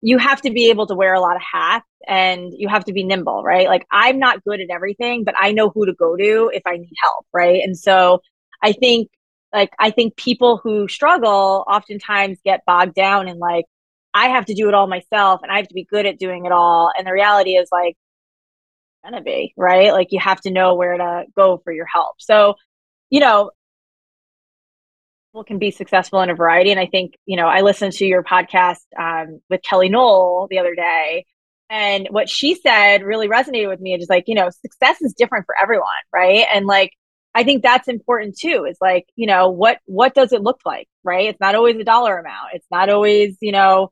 you 0.02 0.18
have 0.18 0.40
to 0.42 0.50
be 0.50 0.70
able 0.70 0.86
to 0.88 0.94
wear 0.94 1.14
a 1.14 1.20
lot 1.20 1.36
of 1.36 1.42
hats 1.42 1.86
and 2.06 2.52
you 2.56 2.68
have 2.68 2.84
to 2.86 2.92
be 2.92 3.04
nimble, 3.04 3.42
right? 3.44 3.68
Like 3.68 3.86
I'm 3.92 4.18
not 4.18 4.42
good 4.44 4.60
at 4.60 4.70
everything, 4.70 5.24
but 5.24 5.34
I 5.38 5.52
know 5.52 5.70
who 5.70 5.86
to 5.86 5.92
go 5.92 6.16
to 6.16 6.50
if 6.52 6.62
I 6.66 6.76
need 6.76 6.92
help, 7.00 7.26
right? 7.32 7.62
And 7.62 7.76
so 7.76 8.22
I 8.62 8.72
think 8.72 9.08
like 9.52 9.70
I 9.78 9.90
think 9.90 10.16
people 10.16 10.60
who 10.62 10.88
struggle 10.88 11.64
oftentimes 11.68 12.38
get 12.44 12.64
bogged 12.66 12.94
down 12.94 13.28
in 13.28 13.38
like 13.38 13.66
I 14.14 14.30
have 14.30 14.46
to 14.46 14.54
do 14.54 14.68
it 14.68 14.74
all 14.74 14.86
myself 14.86 15.40
and 15.42 15.52
I 15.52 15.58
have 15.58 15.68
to 15.68 15.74
be 15.74 15.84
good 15.84 16.06
at 16.06 16.18
doing 16.18 16.46
it 16.46 16.52
all. 16.52 16.90
And 16.96 17.06
the 17.06 17.12
reality 17.12 17.52
is 17.52 17.68
like 17.70 17.96
gonna 19.04 19.22
be, 19.22 19.52
right? 19.56 19.92
Like 19.92 20.08
you 20.10 20.20
have 20.20 20.40
to 20.42 20.50
know 20.50 20.74
where 20.74 20.96
to 20.96 21.24
go 21.36 21.60
for 21.64 21.72
your 21.72 21.86
help. 21.86 22.16
So 22.18 22.54
you 23.10 23.20
know, 23.20 23.50
people 25.30 25.44
can 25.44 25.58
be 25.58 25.70
successful 25.70 26.20
in 26.22 26.30
a 26.30 26.34
variety. 26.34 26.70
And 26.70 26.80
I 26.80 26.86
think, 26.86 27.16
you 27.26 27.36
know, 27.36 27.46
I 27.46 27.60
listened 27.60 27.92
to 27.94 28.06
your 28.06 28.22
podcast 28.22 28.80
um, 28.98 29.40
with 29.48 29.62
Kelly 29.62 29.88
Knoll 29.88 30.48
the 30.50 30.58
other 30.58 30.74
day. 30.74 31.26
And 31.68 32.08
what 32.10 32.28
she 32.28 32.56
said 32.56 33.04
really 33.04 33.28
resonated 33.28 33.68
with 33.68 33.80
me. 33.80 33.92
And 33.92 34.00
just 34.00 34.10
like, 34.10 34.24
you 34.26 34.34
know, 34.34 34.50
success 34.50 35.00
is 35.02 35.14
different 35.14 35.46
for 35.46 35.54
everyone, 35.60 35.86
right? 36.12 36.46
And 36.52 36.66
like, 36.66 36.92
I 37.32 37.44
think 37.44 37.62
that's 37.62 37.86
important 37.86 38.36
too. 38.36 38.66
Is 38.68 38.78
like, 38.80 39.06
you 39.14 39.26
know, 39.28 39.50
what 39.50 39.78
what 39.86 40.14
does 40.14 40.32
it 40.32 40.42
look 40.42 40.60
like, 40.66 40.88
right? 41.04 41.28
It's 41.28 41.40
not 41.40 41.54
always 41.54 41.76
a 41.76 41.84
dollar 41.84 42.18
amount. 42.18 42.48
It's 42.54 42.66
not 42.72 42.88
always, 42.88 43.36
you 43.40 43.52
know, 43.52 43.90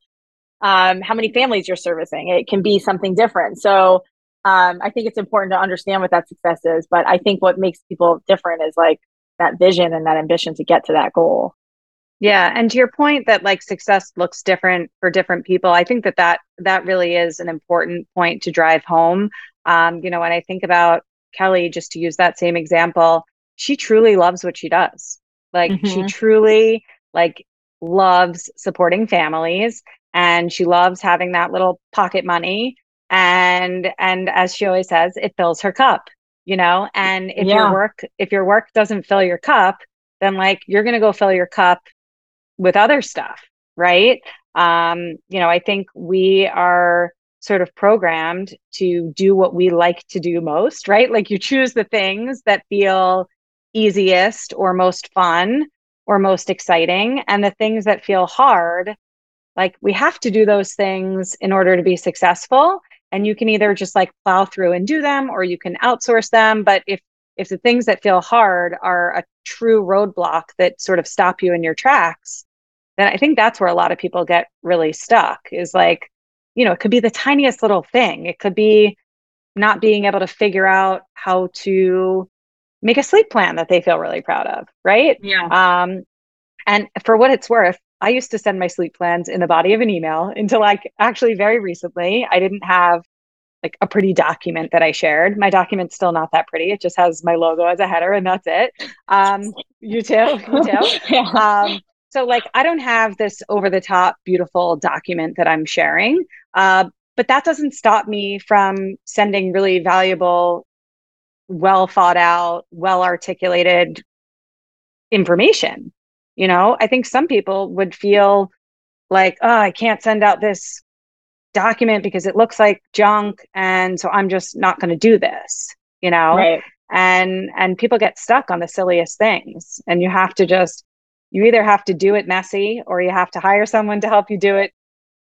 um, 0.60 1.00
how 1.00 1.14
many 1.14 1.32
families 1.32 1.68
you're 1.68 1.76
servicing. 1.76 2.28
It 2.30 2.48
can 2.48 2.62
be 2.62 2.80
something 2.80 3.14
different. 3.14 3.60
So 3.60 4.02
um, 4.48 4.78
I 4.82 4.88
think 4.90 5.06
it's 5.06 5.18
important 5.18 5.52
to 5.52 5.60
understand 5.60 6.00
what 6.00 6.10
that 6.10 6.26
success 6.26 6.60
is. 6.64 6.86
But 6.90 7.06
I 7.06 7.18
think 7.18 7.42
what 7.42 7.58
makes 7.58 7.80
people 7.88 8.22
different 8.26 8.62
is 8.62 8.74
like 8.76 8.98
that 9.38 9.58
vision 9.58 9.92
and 9.92 10.06
that 10.06 10.16
ambition 10.16 10.54
to 10.54 10.64
get 10.64 10.86
to 10.86 10.94
that 10.94 11.12
goal. 11.12 11.54
Yeah, 12.20 12.50
and 12.52 12.70
to 12.70 12.78
your 12.78 12.90
point 12.90 13.26
that 13.26 13.44
like 13.44 13.62
success 13.62 14.10
looks 14.16 14.42
different 14.42 14.90
for 15.00 15.10
different 15.10 15.44
people, 15.44 15.70
I 15.70 15.84
think 15.84 16.04
that 16.04 16.16
that 16.16 16.40
that 16.58 16.86
really 16.86 17.14
is 17.14 17.40
an 17.40 17.48
important 17.48 18.08
point 18.14 18.42
to 18.44 18.50
drive 18.50 18.84
home. 18.84 19.28
Um, 19.66 20.00
you 20.02 20.10
know, 20.10 20.20
when 20.20 20.32
I 20.32 20.40
think 20.40 20.62
about 20.62 21.02
Kelly, 21.34 21.68
just 21.68 21.92
to 21.92 22.00
use 22.00 22.16
that 22.16 22.38
same 22.38 22.56
example, 22.56 23.24
she 23.56 23.76
truly 23.76 24.16
loves 24.16 24.42
what 24.42 24.56
she 24.56 24.68
does. 24.68 25.20
Like 25.52 25.72
mm-hmm. 25.72 25.86
she 25.86 26.02
truly 26.04 26.84
like 27.12 27.46
loves 27.80 28.50
supporting 28.56 29.06
families 29.06 29.82
and 30.14 30.52
she 30.52 30.64
loves 30.64 31.00
having 31.00 31.32
that 31.32 31.52
little 31.52 31.80
pocket 31.92 32.24
money 32.24 32.76
and 33.10 33.88
and 33.98 34.28
as 34.28 34.54
she 34.54 34.66
always 34.66 34.88
says 34.88 35.12
it 35.16 35.34
fills 35.36 35.60
her 35.60 35.72
cup 35.72 36.08
you 36.48 36.56
know? 36.56 36.88
And 36.94 37.30
if 37.30 37.46
yeah. 37.46 37.56
your 37.56 37.72
work 37.72 38.00
if 38.16 38.32
your 38.32 38.44
work 38.44 38.72
doesn't 38.72 39.04
fill 39.04 39.22
your 39.22 39.36
cup 39.38 39.78
then 40.20 40.34
like 40.34 40.62
you're 40.66 40.82
going 40.82 40.94
to 40.94 41.00
go 41.00 41.12
fill 41.12 41.32
your 41.32 41.46
cup 41.46 41.80
with 42.56 42.76
other 42.76 43.02
stuff 43.02 43.40
right? 43.76 44.20
Um 44.54 45.16
you 45.28 45.40
know 45.40 45.48
i 45.48 45.58
think 45.58 45.88
we 45.94 46.46
are 46.46 47.12
sort 47.40 47.60
of 47.60 47.72
programmed 47.74 48.56
to 48.72 49.12
do 49.14 49.36
what 49.36 49.54
we 49.54 49.70
like 49.70 50.04
to 50.08 50.20
do 50.20 50.40
most 50.40 50.88
right? 50.88 51.12
Like 51.12 51.30
you 51.30 51.38
choose 51.38 51.74
the 51.74 51.84
things 51.84 52.42
that 52.46 52.64
feel 52.68 53.28
easiest 53.74 54.54
or 54.56 54.72
most 54.72 55.12
fun 55.12 55.66
or 56.06 56.18
most 56.18 56.48
exciting 56.48 57.22
and 57.28 57.44
the 57.44 57.50
things 57.52 57.84
that 57.84 58.04
feel 58.04 58.26
hard 58.26 58.96
like 59.54 59.76
we 59.82 59.92
have 59.92 60.18
to 60.20 60.30
do 60.30 60.46
those 60.46 60.74
things 60.74 61.34
in 61.40 61.52
order 61.52 61.76
to 61.76 61.82
be 61.82 61.96
successful 61.96 62.80
and 63.12 63.26
you 63.26 63.34
can 63.34 63.48
either 63.48 63.74
just 63.74 63.94
like 63.94 64.10
plow 64.24 64.44
through 64.44 64.72
and 64.72 64.86
do 64.86 65.00
them 65.00 65.30
or 65.30 65.42
you 65.42 65.58
can 65.58 65.76
outsource 65.76 66.30
them. 66.30 66.64
But 66.64 66.82
if 66.86 67.00
if 67.36 67.48
the 67.48 67.58
things 67.58 67.86
that 67.86 68.02
feel 68.02 68.20
hard 68.20 68.76
are 68.82 69.16
a 69.16 69.24
true 69.44 69.84
roadblock 69.84 70.44
that 70.58 70.80
sort 70.80 70.98
of 70.98 71.06
stop 71.06 71.42
you 71.42 71.54
in 71.54 71.62
your 71.62 71.74
tracks 71.74 72.44
then 72.98 73.06
i 73.06 73.16
think 73.16 73.36
that's 73.36 73.60
where 73.60 73.70
a 73.70 73.74
lot 73.74 73.92
of 73.92 73.96
people 73.96 74.24
get 74.24 74.48
really 74.62 74.92
stuck 74.92 75.48
is 75.52 75.72
like 75.72 76.10
you 76.58 76.64
know 76.64 76.72
it 76.72 76.80
could 76.80 76.90
be 76.90 76.98
the 76.98 77.08
tiniest 77.08 77.62
little 77.62 77.84
thing. 77.84 78.26
It 78.26 78.40
could 78.40 78.56
be 78.56 78.98
not 79.54 79.80
being 79.80 80.06
able 80.06 80.18
to 80.18 80.26
figure 80.26 80.66
out 80.66 81.02
how 81.14 81.50
to 81.52 82.28
make 82.82 82.98
a 82.98 83.02
sleep 83.04 83.30
plan 83.30 83.56
that 83.56 83.68
they 83.68 83.80
feel 83.80 83.96
really 83.96 84.22
proud 84.22 84.48
of 84.48 84.66
right? 84.84 85.16
Yeah. 85.22 85.46
Um 85.82 86.02
and 86.66 86.88
for 87.04 87.16
what 87.16 87.30
it's 87.30 87.48
worth 87.48 87.78
I 88.00 88.10
used 88.10 88.30
to 88.30 88.38
send 88.38 88.58
my 88.58 88.68
sleep 88.68 88.96
plans 88.96 89.28
in 89.28 89.40
the 89.40 89.46
body 89.46 89.72
of 89.72 89.80
an 89.80 89.90
email 89.90 90.32
until 90.34 90.60
like 90.60 90.92
actually 90.98 91.34
very 91.34 91.58
recently 91.58 92.26
I 92.30 92.38
didn't 92.38 92.64
have 92.64 93.02
like 93.62 93.76
a 93.80 93.88
pretty 93.88 94.12
document 94.12 94.70
that 94.70 94.82
I 94.82 94.92
shared. 94.92 95.36
My 95.36 95.50
document's 95.50 95.96
still 95.96 96.12
not 96.12 96.30
that 96.32 96.46
pretty. 96.46 96.70
It 96.70 96.80
just 96.80 96.96
has 96.96 97.24
my 97.24 97.34
logo 97.34 97.64
as 97.66 97.80
a 97.80 97.88
header 97.88 98.12
and 98.12 98.24
that's 98.24 98.46
it. 98.46 98.72
Um, 99.08 99.52
you 99.80 100.00
too, 100.02 100.14
you 100.52 100.64
too. 100.64 100.98
yeah. 101.10 101.30
Um, 101.66 101.80
so 102.10 102.24
like 102.24 102.44
I 102.54 102.62
don't 102.62 102.78
have 102.78 103.16
this 103.16 103.42
over 103.48 103.68
the 103.68 103.80
top 103.80 104.16
beautiful 104.24 104.76
document 104.76 105.36
that 105.36 105.48
I'm 105.48 105.64
sharing. 105.64 106.24
Uh, 106.54 106.84
but 107.16 107.26
that 107.28 107.44
doesn't 107.44 107.74
stop 107.74 108.06
me 108.06 108.38
from 108.38 108.94
sending 109.04 109.52
really 109.52 109.80
valuable, 109.80 110.66
well 111.48 111.88
thought 111.88 112.16
out, 112.16 112.66
well 112.70 113.02
articulated 113.02 114.04
information 115.10 115.92
you 116.38 116.46
know, 116.46 116.76
I 116.80 116.86
think 116.86 117.04
some 117.04 117.26
people 117.26 117.68
would 117.74 117.96
feel 117.96 118.52
like, 119.10 119.38
oh, 119.42 119.58
I 119.58 119.72
can't 119.72 120.00
send 120.00 120.22
out 120.22 120.40
this 120.40 120.80
document 121.52 122.04
because 122.04 122.26
it 122.26 122.36
looks 122.36 122.60
like 122.60 122.80
junk. 122.92 123.44
And 123.54 123.98
so 123.98 124.08
I'm 124.08 124.28
just 124.28 124.56
not 124.56 124.78
going 124.78 124.90
to 124.90 124.96
do 124.96 125.18
this, 125.18 125.74
you 126.00 126.12
know? 126.12 126.36
Right. 126.36 126.62
And 126.92 127.50
and 127.58 127.76
people 127.76 127.98
get 127.98 128.20
stuck 128.20 128.52
on 128.52 128.60
the 128.60 128.68
silliest 128.68 129.18
things. 129.18 129.80
And 129.88 130.00
you 130.00 130.08
have 130.08 130.32
to 130.36 130.46
just 130.46 130.84
you 131.32 131.44
either 131.44 131.64
have 131.64 131.84
to 131.86 131.92
do 131.92 132.14
it 132.14 132.28
messy 132.28 132.82
or 132.86 133.02
you 133.02 133.10
have 133.10 133.32
to 133.32 133.40
hire 133.40 133.66
someone 133.66 134.00
to 134.02 134.08
help 134.08 134.30
you 134.30 134.38
do 134.38 134.56
it 134.56 134.72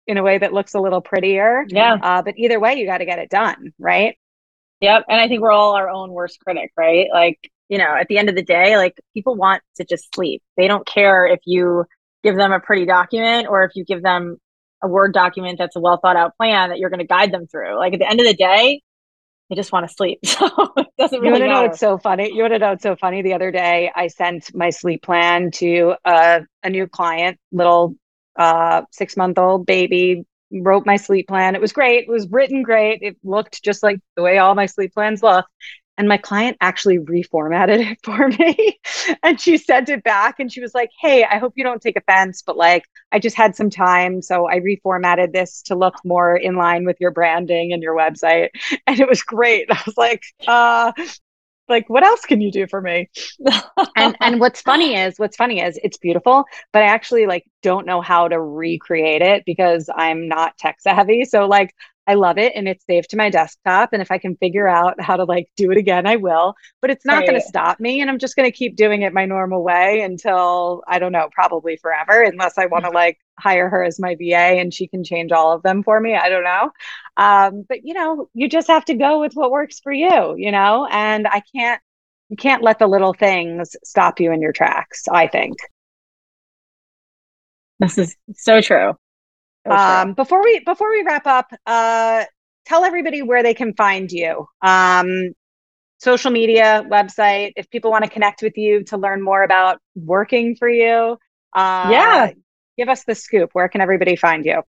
in 0.06 0.18
a 0.18 0.22
way 0.22 0.36
that 0.36 0.52
looks 0.52 0.74
a 0.74 0.80
little 0.80 1.00
prettier. 1.00 1.64
Yeah. 1.68 1.94
Uh, 1.94 2.20
but 2.20 2.34
either 2.36 2.60
way, 2.60 2.74
you 2.74 2.84
got 2.84 2.98
to 2.98 3.06
get 3.06 3.18
it 3.18 3.30
done, 3.30 3.72
right? 3.78 4.18
Yep. 4.82 5.06
And 5.08 5.20
I 5.20 5.26
think 5.26 5.40
we're 5.40 5.52
all 5.52 5.74
our 5.74 5.88
own 5.88 6.12
worst 6.12 6.38
critic, 6.40 6.70
right? 6.76 7.08
Like 7.10 7.50
you 7.68 7.78
know, 7.78 7.94
at 7.98 8.08
the 8.08 8.18
end 8.18 8.28
of 8.28 8.34
the 8.34 8.42
day, 8.42 8.76
like 8.76 8.94
people 9.14 9.34
want 9.34 9.62
to 9.76 9.84
just 9.84 10.14
sleep. 10.14 10.42
They 10.56 10.68
don't 10.68 10.86
care 10.86 11.26
if 11.26 11.40
you 11.44 11.84
give 12.22 12.36
them 12.36 12.52
a 12.52 12.60
pretty 12.60 12.86
document 12.86 13.48
or 13.48 13.64
if 13.64 13.72
you 13.74 13.84
give 13.84 14.02
them 14.02 14.38
a 14.82 14.88
Word 14.88 15.12
document 15.12 15.58
that's 15.58 15.76
a 15.76 15.80
well 15.80 15.98
thought 16.00 16.16
out 16.16 16.36
plan 16.36 16.70
that 16.70 16.78
you're 16.78 16.90
going 16.90 17.00
to 17.00 17.06
guide 17.06 17.32
them 17.32 17.46
through. 17.46 17.76
Like 17.78 17.94
at 17.94 17.98
the 17.98 18.08
end 18.08 18.20
of 18.20 18.26
the 18.26 18.34
day, 18.34 18.80
they 19.48 19.56
just 19.56 19.72
want 19.72 19.88
to 19.88 19.94
sleep. 19.94 20.20
So 20.26 20.72
it 20.76 20.86
doesn't 20.98 21.20
really 21.20 21.26
You 21.26 21.32
want 21.32 21.42
to 21.42 21.48
know 21.48 21.64
it's 21.64 21.80
so 21.80 21.98
funny? 21.98 22.32
You 22.32 22.42
want 22.42 22.54
to 22.54 22.58
know 22.58 22.72
it's 22.72 22.82
so 22.82 22.96
funny? 22.96 23.22
The 23.22 23.34
other 23.34 23.50
day, 23.50 23.90
I 23.94 24.08
sent 24.08 24.54
my 24.54 24.70
sleep 24.70 25.02
plan 25.02 25.50
to 25.52 25.94
a, 26.04 26.42
a 26.62 26.70
new 26.70 26.86
client, 26.86 27.38
little 27.52 27.94
uh, 28.36 28.82
six 28.92 29.16
month 29.16 29.38
old 29.38 29.66
baby, 29.66 30.24
wrote 30.52 30.86
my 30.86 30.96
sleep 30.96 31.28
plan. 31.28 31.54
It 31.54 31.60
was 31.60 31.72
great. 31.72 32.04
It 32.04 32.10
was 32.10 32.28
written 32.30 32.62
great. 32.62 33.00
It 33.02 33.16
looked 33.22 33.62
just 33.62 33.82
like 33.82 34.00
the 34.16 34.22
way 34.22 34.38
all 34.38 34.54
my 34.54 34.66
sleep 34.66 34.92
plans 34.92 35.22
look. 35.22 35.46
And 35.98 36.08
my 36.08 36.16
client 36.16 36.56
actually 36.60 36.98
reformatted 36.98 37.92
it 37.92 37.98
for 38.04 38.28
me. 38.28 38.80
and 39.22 39.40
she 39.40 39.58
sent 39.58 39.88
it 39.88 40.02
back 40.04 40.40
and 40.40 40.50
she 40.50 40.60
was 40.60 40.74
like, 40.74 40.90
Hey, 41.00 41.24
I 41.24 41.38
hope 41.38 41.52
you 41.56 41.64
don't 41.64 41.82
take 41.82 41.96
offense, 41.96 42.42
but 42.42 42.56
like, 42.56 42.84
I 43.12 43.18
just 43.18 43.36
had 43.36 43.56
some 43.56 43.68
time. 43.68 44.22
So 44.22 44.48
I 44.48 44.60
reformatted 44.60 45.32
this 45.32 45.60
to 45.62 45.74
look 45.74 45.96
more 46.04 46.36
in 46.36 46.56
line 46.56 46.86
with 46.86 46.96
your 47.00 47.10
branding 47.10 47.72
and 47.72 47.82
your 47.82 47.96
website. 47.96 48.48
And 48.86 49.00
it 49.00 49.08
was 49.08 49.22
great. 49.22 49.66
I 49.70 49.82
was 49.84 49.98
like, 49.98 50.22
uh, 50.46 50.92
like 51.68 51.88
what 51.88 52.04
else 52.04 52.22
can 52.22 52.40
you 52.40 52.50
do 52.50 52.66
for 52.66 52.80
me 52.80 53.08
and 53.96 54.16
and 54.20 54.40
what's 54.40 54.60
funny 54.62 54.96
is 54.96 55.18
what's 55.18 55.36
funny 55.36 55.60
is 55.60 55.78
it's 55.82 55.98
beautiful 55.98 56.44
but 56.72 56.82
i 56.82 56.86
actually 56.86 57.26
like 57.26 57.44
don't 57.62 57.86
know 57.86 58.00
how 58.00 58.28
to 58.28 58.40
recreate 58.40 59.22
it 59.22 59.42
because 59.44 59.88
i'm 59.94 60.28
not 60.28 60.56
tech 60.58 60.80
savvy 60.80 61.24
so 61.24 61.46
like 61.46 61.74
I 62.08 62.14
love 62.14 62.38
it 62.38 62.54
and 62.56 62.66
it's 62.66 62.86
saved 62.86 63.10
to 63.10 63.18
my 63.18 63.28
desktop. 63.28 63.92
And 63.92 64.00
if 64.00 64.10
I 64.10 64.16
can 64.16 64.34
figure 64.36 64.66
out 64.66 64.98
how 64.98 65.16
to 65.16 65.24
like 65.24 65.50
do 65.56 65.70
it 65.70 65.76
again, 65.76 66.06
I 66.06 66.16
will. 66.16 66.54
But 66.80 66.90
it's 66.90 67.04
not 67.04 67.18
right. 67.18 67.28
going 67.28 67.40
to 67.40 67.46
stop 67.46 67.78
me. 67.80 68.00
And 68.00 68.08
I'm 68.08 68.18
just 68.18 68.34
going 68.34 68.50
to 68.50 68.56
keep 68.56 68.76
doing 68.76 69.02
it 69.02 69.12
my 69.12 69.26
normal 69.26 69.62
way 69.62 70.00
until 70.00 70.82
I 70.88 70.98
don't 71.00 71.12
know, 71.12 71.28
probably 71.30 71.76
forever, 71.76 72.22
unless 72.22 72.56
I 72.56 72.64
want 72.64 72.86
to 72.86 72.90
like 72.90 73.18
hire 73.38 73.68
her 73.68 73.84
as 73.84 74.00
my 74.00 74.14
VA 74.14 74.58
and 74.58 74.72
she 74.72 74.88
can 74.88 75.04
change 75.04 75.32
all 75.32 75.52
of 75.52 75.62
them 75.62 75.82
for 75.82 76.00
me. 76.00 76.14
I 76.14 76.30
don't 76.30 76.44
know. 76.44 76.70
Um, 77.18 77.66
but 77.68 77.84
you 77.84 77.92
know, 77.92 78.30
you 78.32 78.48
just 78.48 78.68
have 78.68 78.86
to 78.86 78.94
go 78.94 79.20
with 79.20 79.34
what 79.34 79.50
works 79.50 79.78
for 79.78 79.92
you, 79.92 80.34
you 80.38 80.50
know, 80.50 80.88
and 80.90 81.28
I 81.28 81.42
can't, 81.54 81.80
you 82.30 82.36
can't 82.36 82.62
let 82.62 82.78
the 82.78 82.86
little 82.86 83.12
things 83.12 83.76
stop 83.84 84.18
you 84.18 84.32
in 84.32 84.40
your 84.40 84.52
tracks, 84.52 85.04
I 85.12 85.26
think. 85.26 85.58
This 87.80 87.98
is 87.98 88.16
so 88.34 88.60
true. 88.62 88.94
Um, 89.66 90.14
before 90.14 90.42
we 90.42 90.60
before 90.60 90.90
we 90.90 91.02
wrap 91.02 91.26
up, 91.26 91.52
uh, 91.66 92.24
tell 92.66 92.84
everybody 92.84 93.22
where 93.22 93.42
they 93.42 93.54
can 93.54 93.74
find 93.74 94.10
you. 94.10 94.46
Um, 94.62 95.32
social 95.98 96.30
media, 96.30 96.84
website. 96.88 97.52
If 97.56 97.68
people 97.70 97.90
want 97.90 98.04
to 98.04 98.10
connect 98.10 98.42
with 98.42 98.56
you 98.56 98.84
to 98.84 98.96
learn 98.96 99.22
more 99.22 99.42
about 99.42 99.78
working 99.94 100.56
for 100.56 100.68
you, 100.68 101.18
uh, 101.54 101.88
yeah, 101.90 102.30
give 102.76 102.88
us 102.88 103.04
the 103.04 103.14
scoop. 103.14 103.50
Where 103.52 103.68
can 103.68 103.80
everybody 103.80 104.16
find 104.16 104.44
you? 104.44 104.62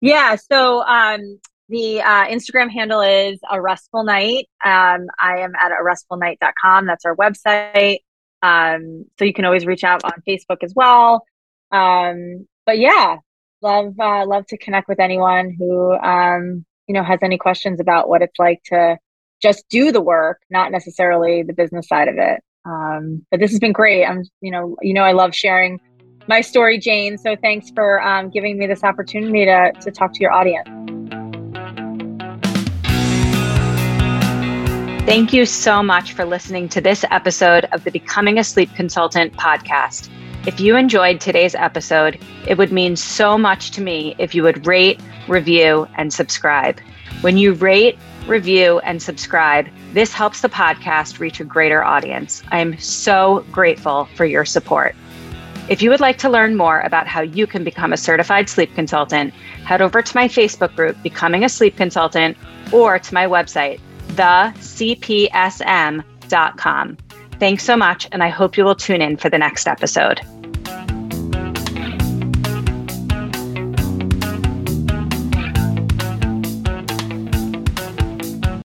Yeah, 0.00 0.36
so 0.36 0.82
um, 0.82 1.38
the 1.68 2.00
uh, 2.00 2.26
Instagram 2.26 2.70
handle 2.70 3.00
is 3.00 3.38
a 3.50 3.60
restful 3.60 4.04
night. 4.04 4.48
Um, 4.64 5.06
I 5.20 5.38
am 5.40 5.54
at 5.54 5.72
a 5.72 5.82
restful 5.82 6.18
restfulnight.com. 6.18 6.86
That's 6.86 7.04
our 7.04 7.16
website. 7.16 7.98
Um, 8.42 9.06
so 9.18 9.24
you 9.24 9.32
can 9.32 9.44
always 9.44 9.66
reach 9.66 9.82
out 9.82 10.04
on 10.04 10.12
Facebook 10.28 10.62
as 10.62 10.72
well. 10.74 11.24
Um, 11.72 12.46
but 12.64 12.78
yeah, 12.78 13.16
love 13.62 13.94
uh, 14.00 14.26
love 14.26 14.46
to 14.46 14.58
connect 14.58 14.88
with 14.88 15.00
anyone 15.00 15.54
who 15.58 15.94
um, 15.94 16.64
you 16.86 16.94
know 16.94 17.02
has 17.02 17.20
any 17.22 17.38
questions 17.38 17.80
about 17.80 18.08
what 18.08 18.22
it's 18.22 18.38
like 18.38 18.62
to 18.66 18.98
just 19.42 19.68
do 19.68 19.92
the 19.92 20.00
work, 20.00 20.40
not 20.50 20.72
necessarily 20.72 21.42
the 21.42 21.52
business 21.52 21.88
side 21.88 22.08
of 22.08 22.16
it. 22.16 22.40
Um, 22.64 23.24
but 23.30 23.38
this 23.40 23.50
has 23.50 23.60
been 23.60 23.72
great. 23.72 24.04
I'm 24.04 24.22
you 24.40 24.50
know 24.50 24.76
you 24.82 24.94
know 24.94 25.02
I 25.02 25.12
love 25.12 25.34
sharing 25.34 25.80
my 26.28 26.40
story, 26.40 26.78
Jane. 26.78 27.18
So 27.18 27.36
thanks 27.36 27.70
for 27.70 28.02
um, 28.02 28.30
giving 28.30 28.58
me 28.58 28.66
this 28.66 28.82
opportunity 28.82 29.44
to 29.44 29.72
to 29.80 29.90
talk 29.90 30.12
to 30.14 30.20
your 30.20 30.32
audience. 30.32 30.68
Thank 35.06 35.32
you 35.32 35.46
so 35.46 35.84
much 35.84 36.14
for 36.14 36.24
listening 36.24 36.68
to 36.70 36.80
this 36.80 37.04
episode 37.12 37.68
of 37.70 37.84
the 37.84 37.92
Becoming 37.92 38.40
a 38.40 38.44
Sleep 38.44 38.74
Consultant 38.74 39.34
podcast. 39.34 40.10
If 40.46 40.60
you 40.60 40.76
enjoyed 40.76 41.20
today's 41.20 41.56
episode, 41.56 42.20
it 42.46 42.56
would 42.56 42.70
mean 42.70 42.94
so 42.94 43.36
much 43.36 43.72
to 43.72 43.80
me 43.80 44.14
if 44.18 44.32
you 44.32 44.44
would 44.44 44.64
rate, 44.64 45.00
review, 45.26 45.88
and 45.96 46.12
subscribe. 46.12 46.78
When 47.20 47.36
you 47.36 47.52
rate, 47.54 47.98
review, 48.28 48.78
and 48.80 49.02
subscribe, 49.02 49.66
this 49.92 50.12
helps 50.12 50.42
the 50.42 50.48
podcast 50.48 51.18
reach 51.18 51.40
a 51.40 51.44
greater 51.44 51.82
audience. 51.82 52.44
I 52.52 52.60
am 52.60 52.78
so 52.78 53.44
grateful 53.50 54.04
for 54.14 54.24
your 54.24 54.44
support. 54.44 54.94
If 55.68 55.82
you 55.82 55.90
would 55.90 55.98
like 55.98 56.18
to 56.18 56.30
learn 56.30 56.54
more 56.54 56.78
about 56.82 57.08
how 57.08 57.22
you 57.22 57.48
can 57.48 57.64
become 57.64 57.92
a 57.92 57.96
certified 57.96 58.48
sleep 58.48 58.72
consultant, 58.76 59.34
head 59.64 59.82
over 59.82 60.00
to 60.00 60.16
my 60.16 60.28
Facebook 60.28 60.76
group, 60.76 60.96
Becoming 61.02 61.42
a 61.42 61.48
Sleep 61.48 61.76
Consultant, 61.76 62.36
or 62.72 63.00
to 63.00 63.14
my 63.14 63.26
website, 63.26 63.80
thecpsm.com. 64.10 65.26
Thanks 67.38 67.64
so 67.64 67.76
much, 67.76 68.08
and 68.12 68.22
I 68.22 68.28
hope 68.28 68.56
you 68.56 68.64
will 68.64 68.76
tune 68.76 69.02
in 69.02 69.16
for 69.16 69.28
the 69.28 69.38
next 69.38 69.66
episode. 69.66 70.20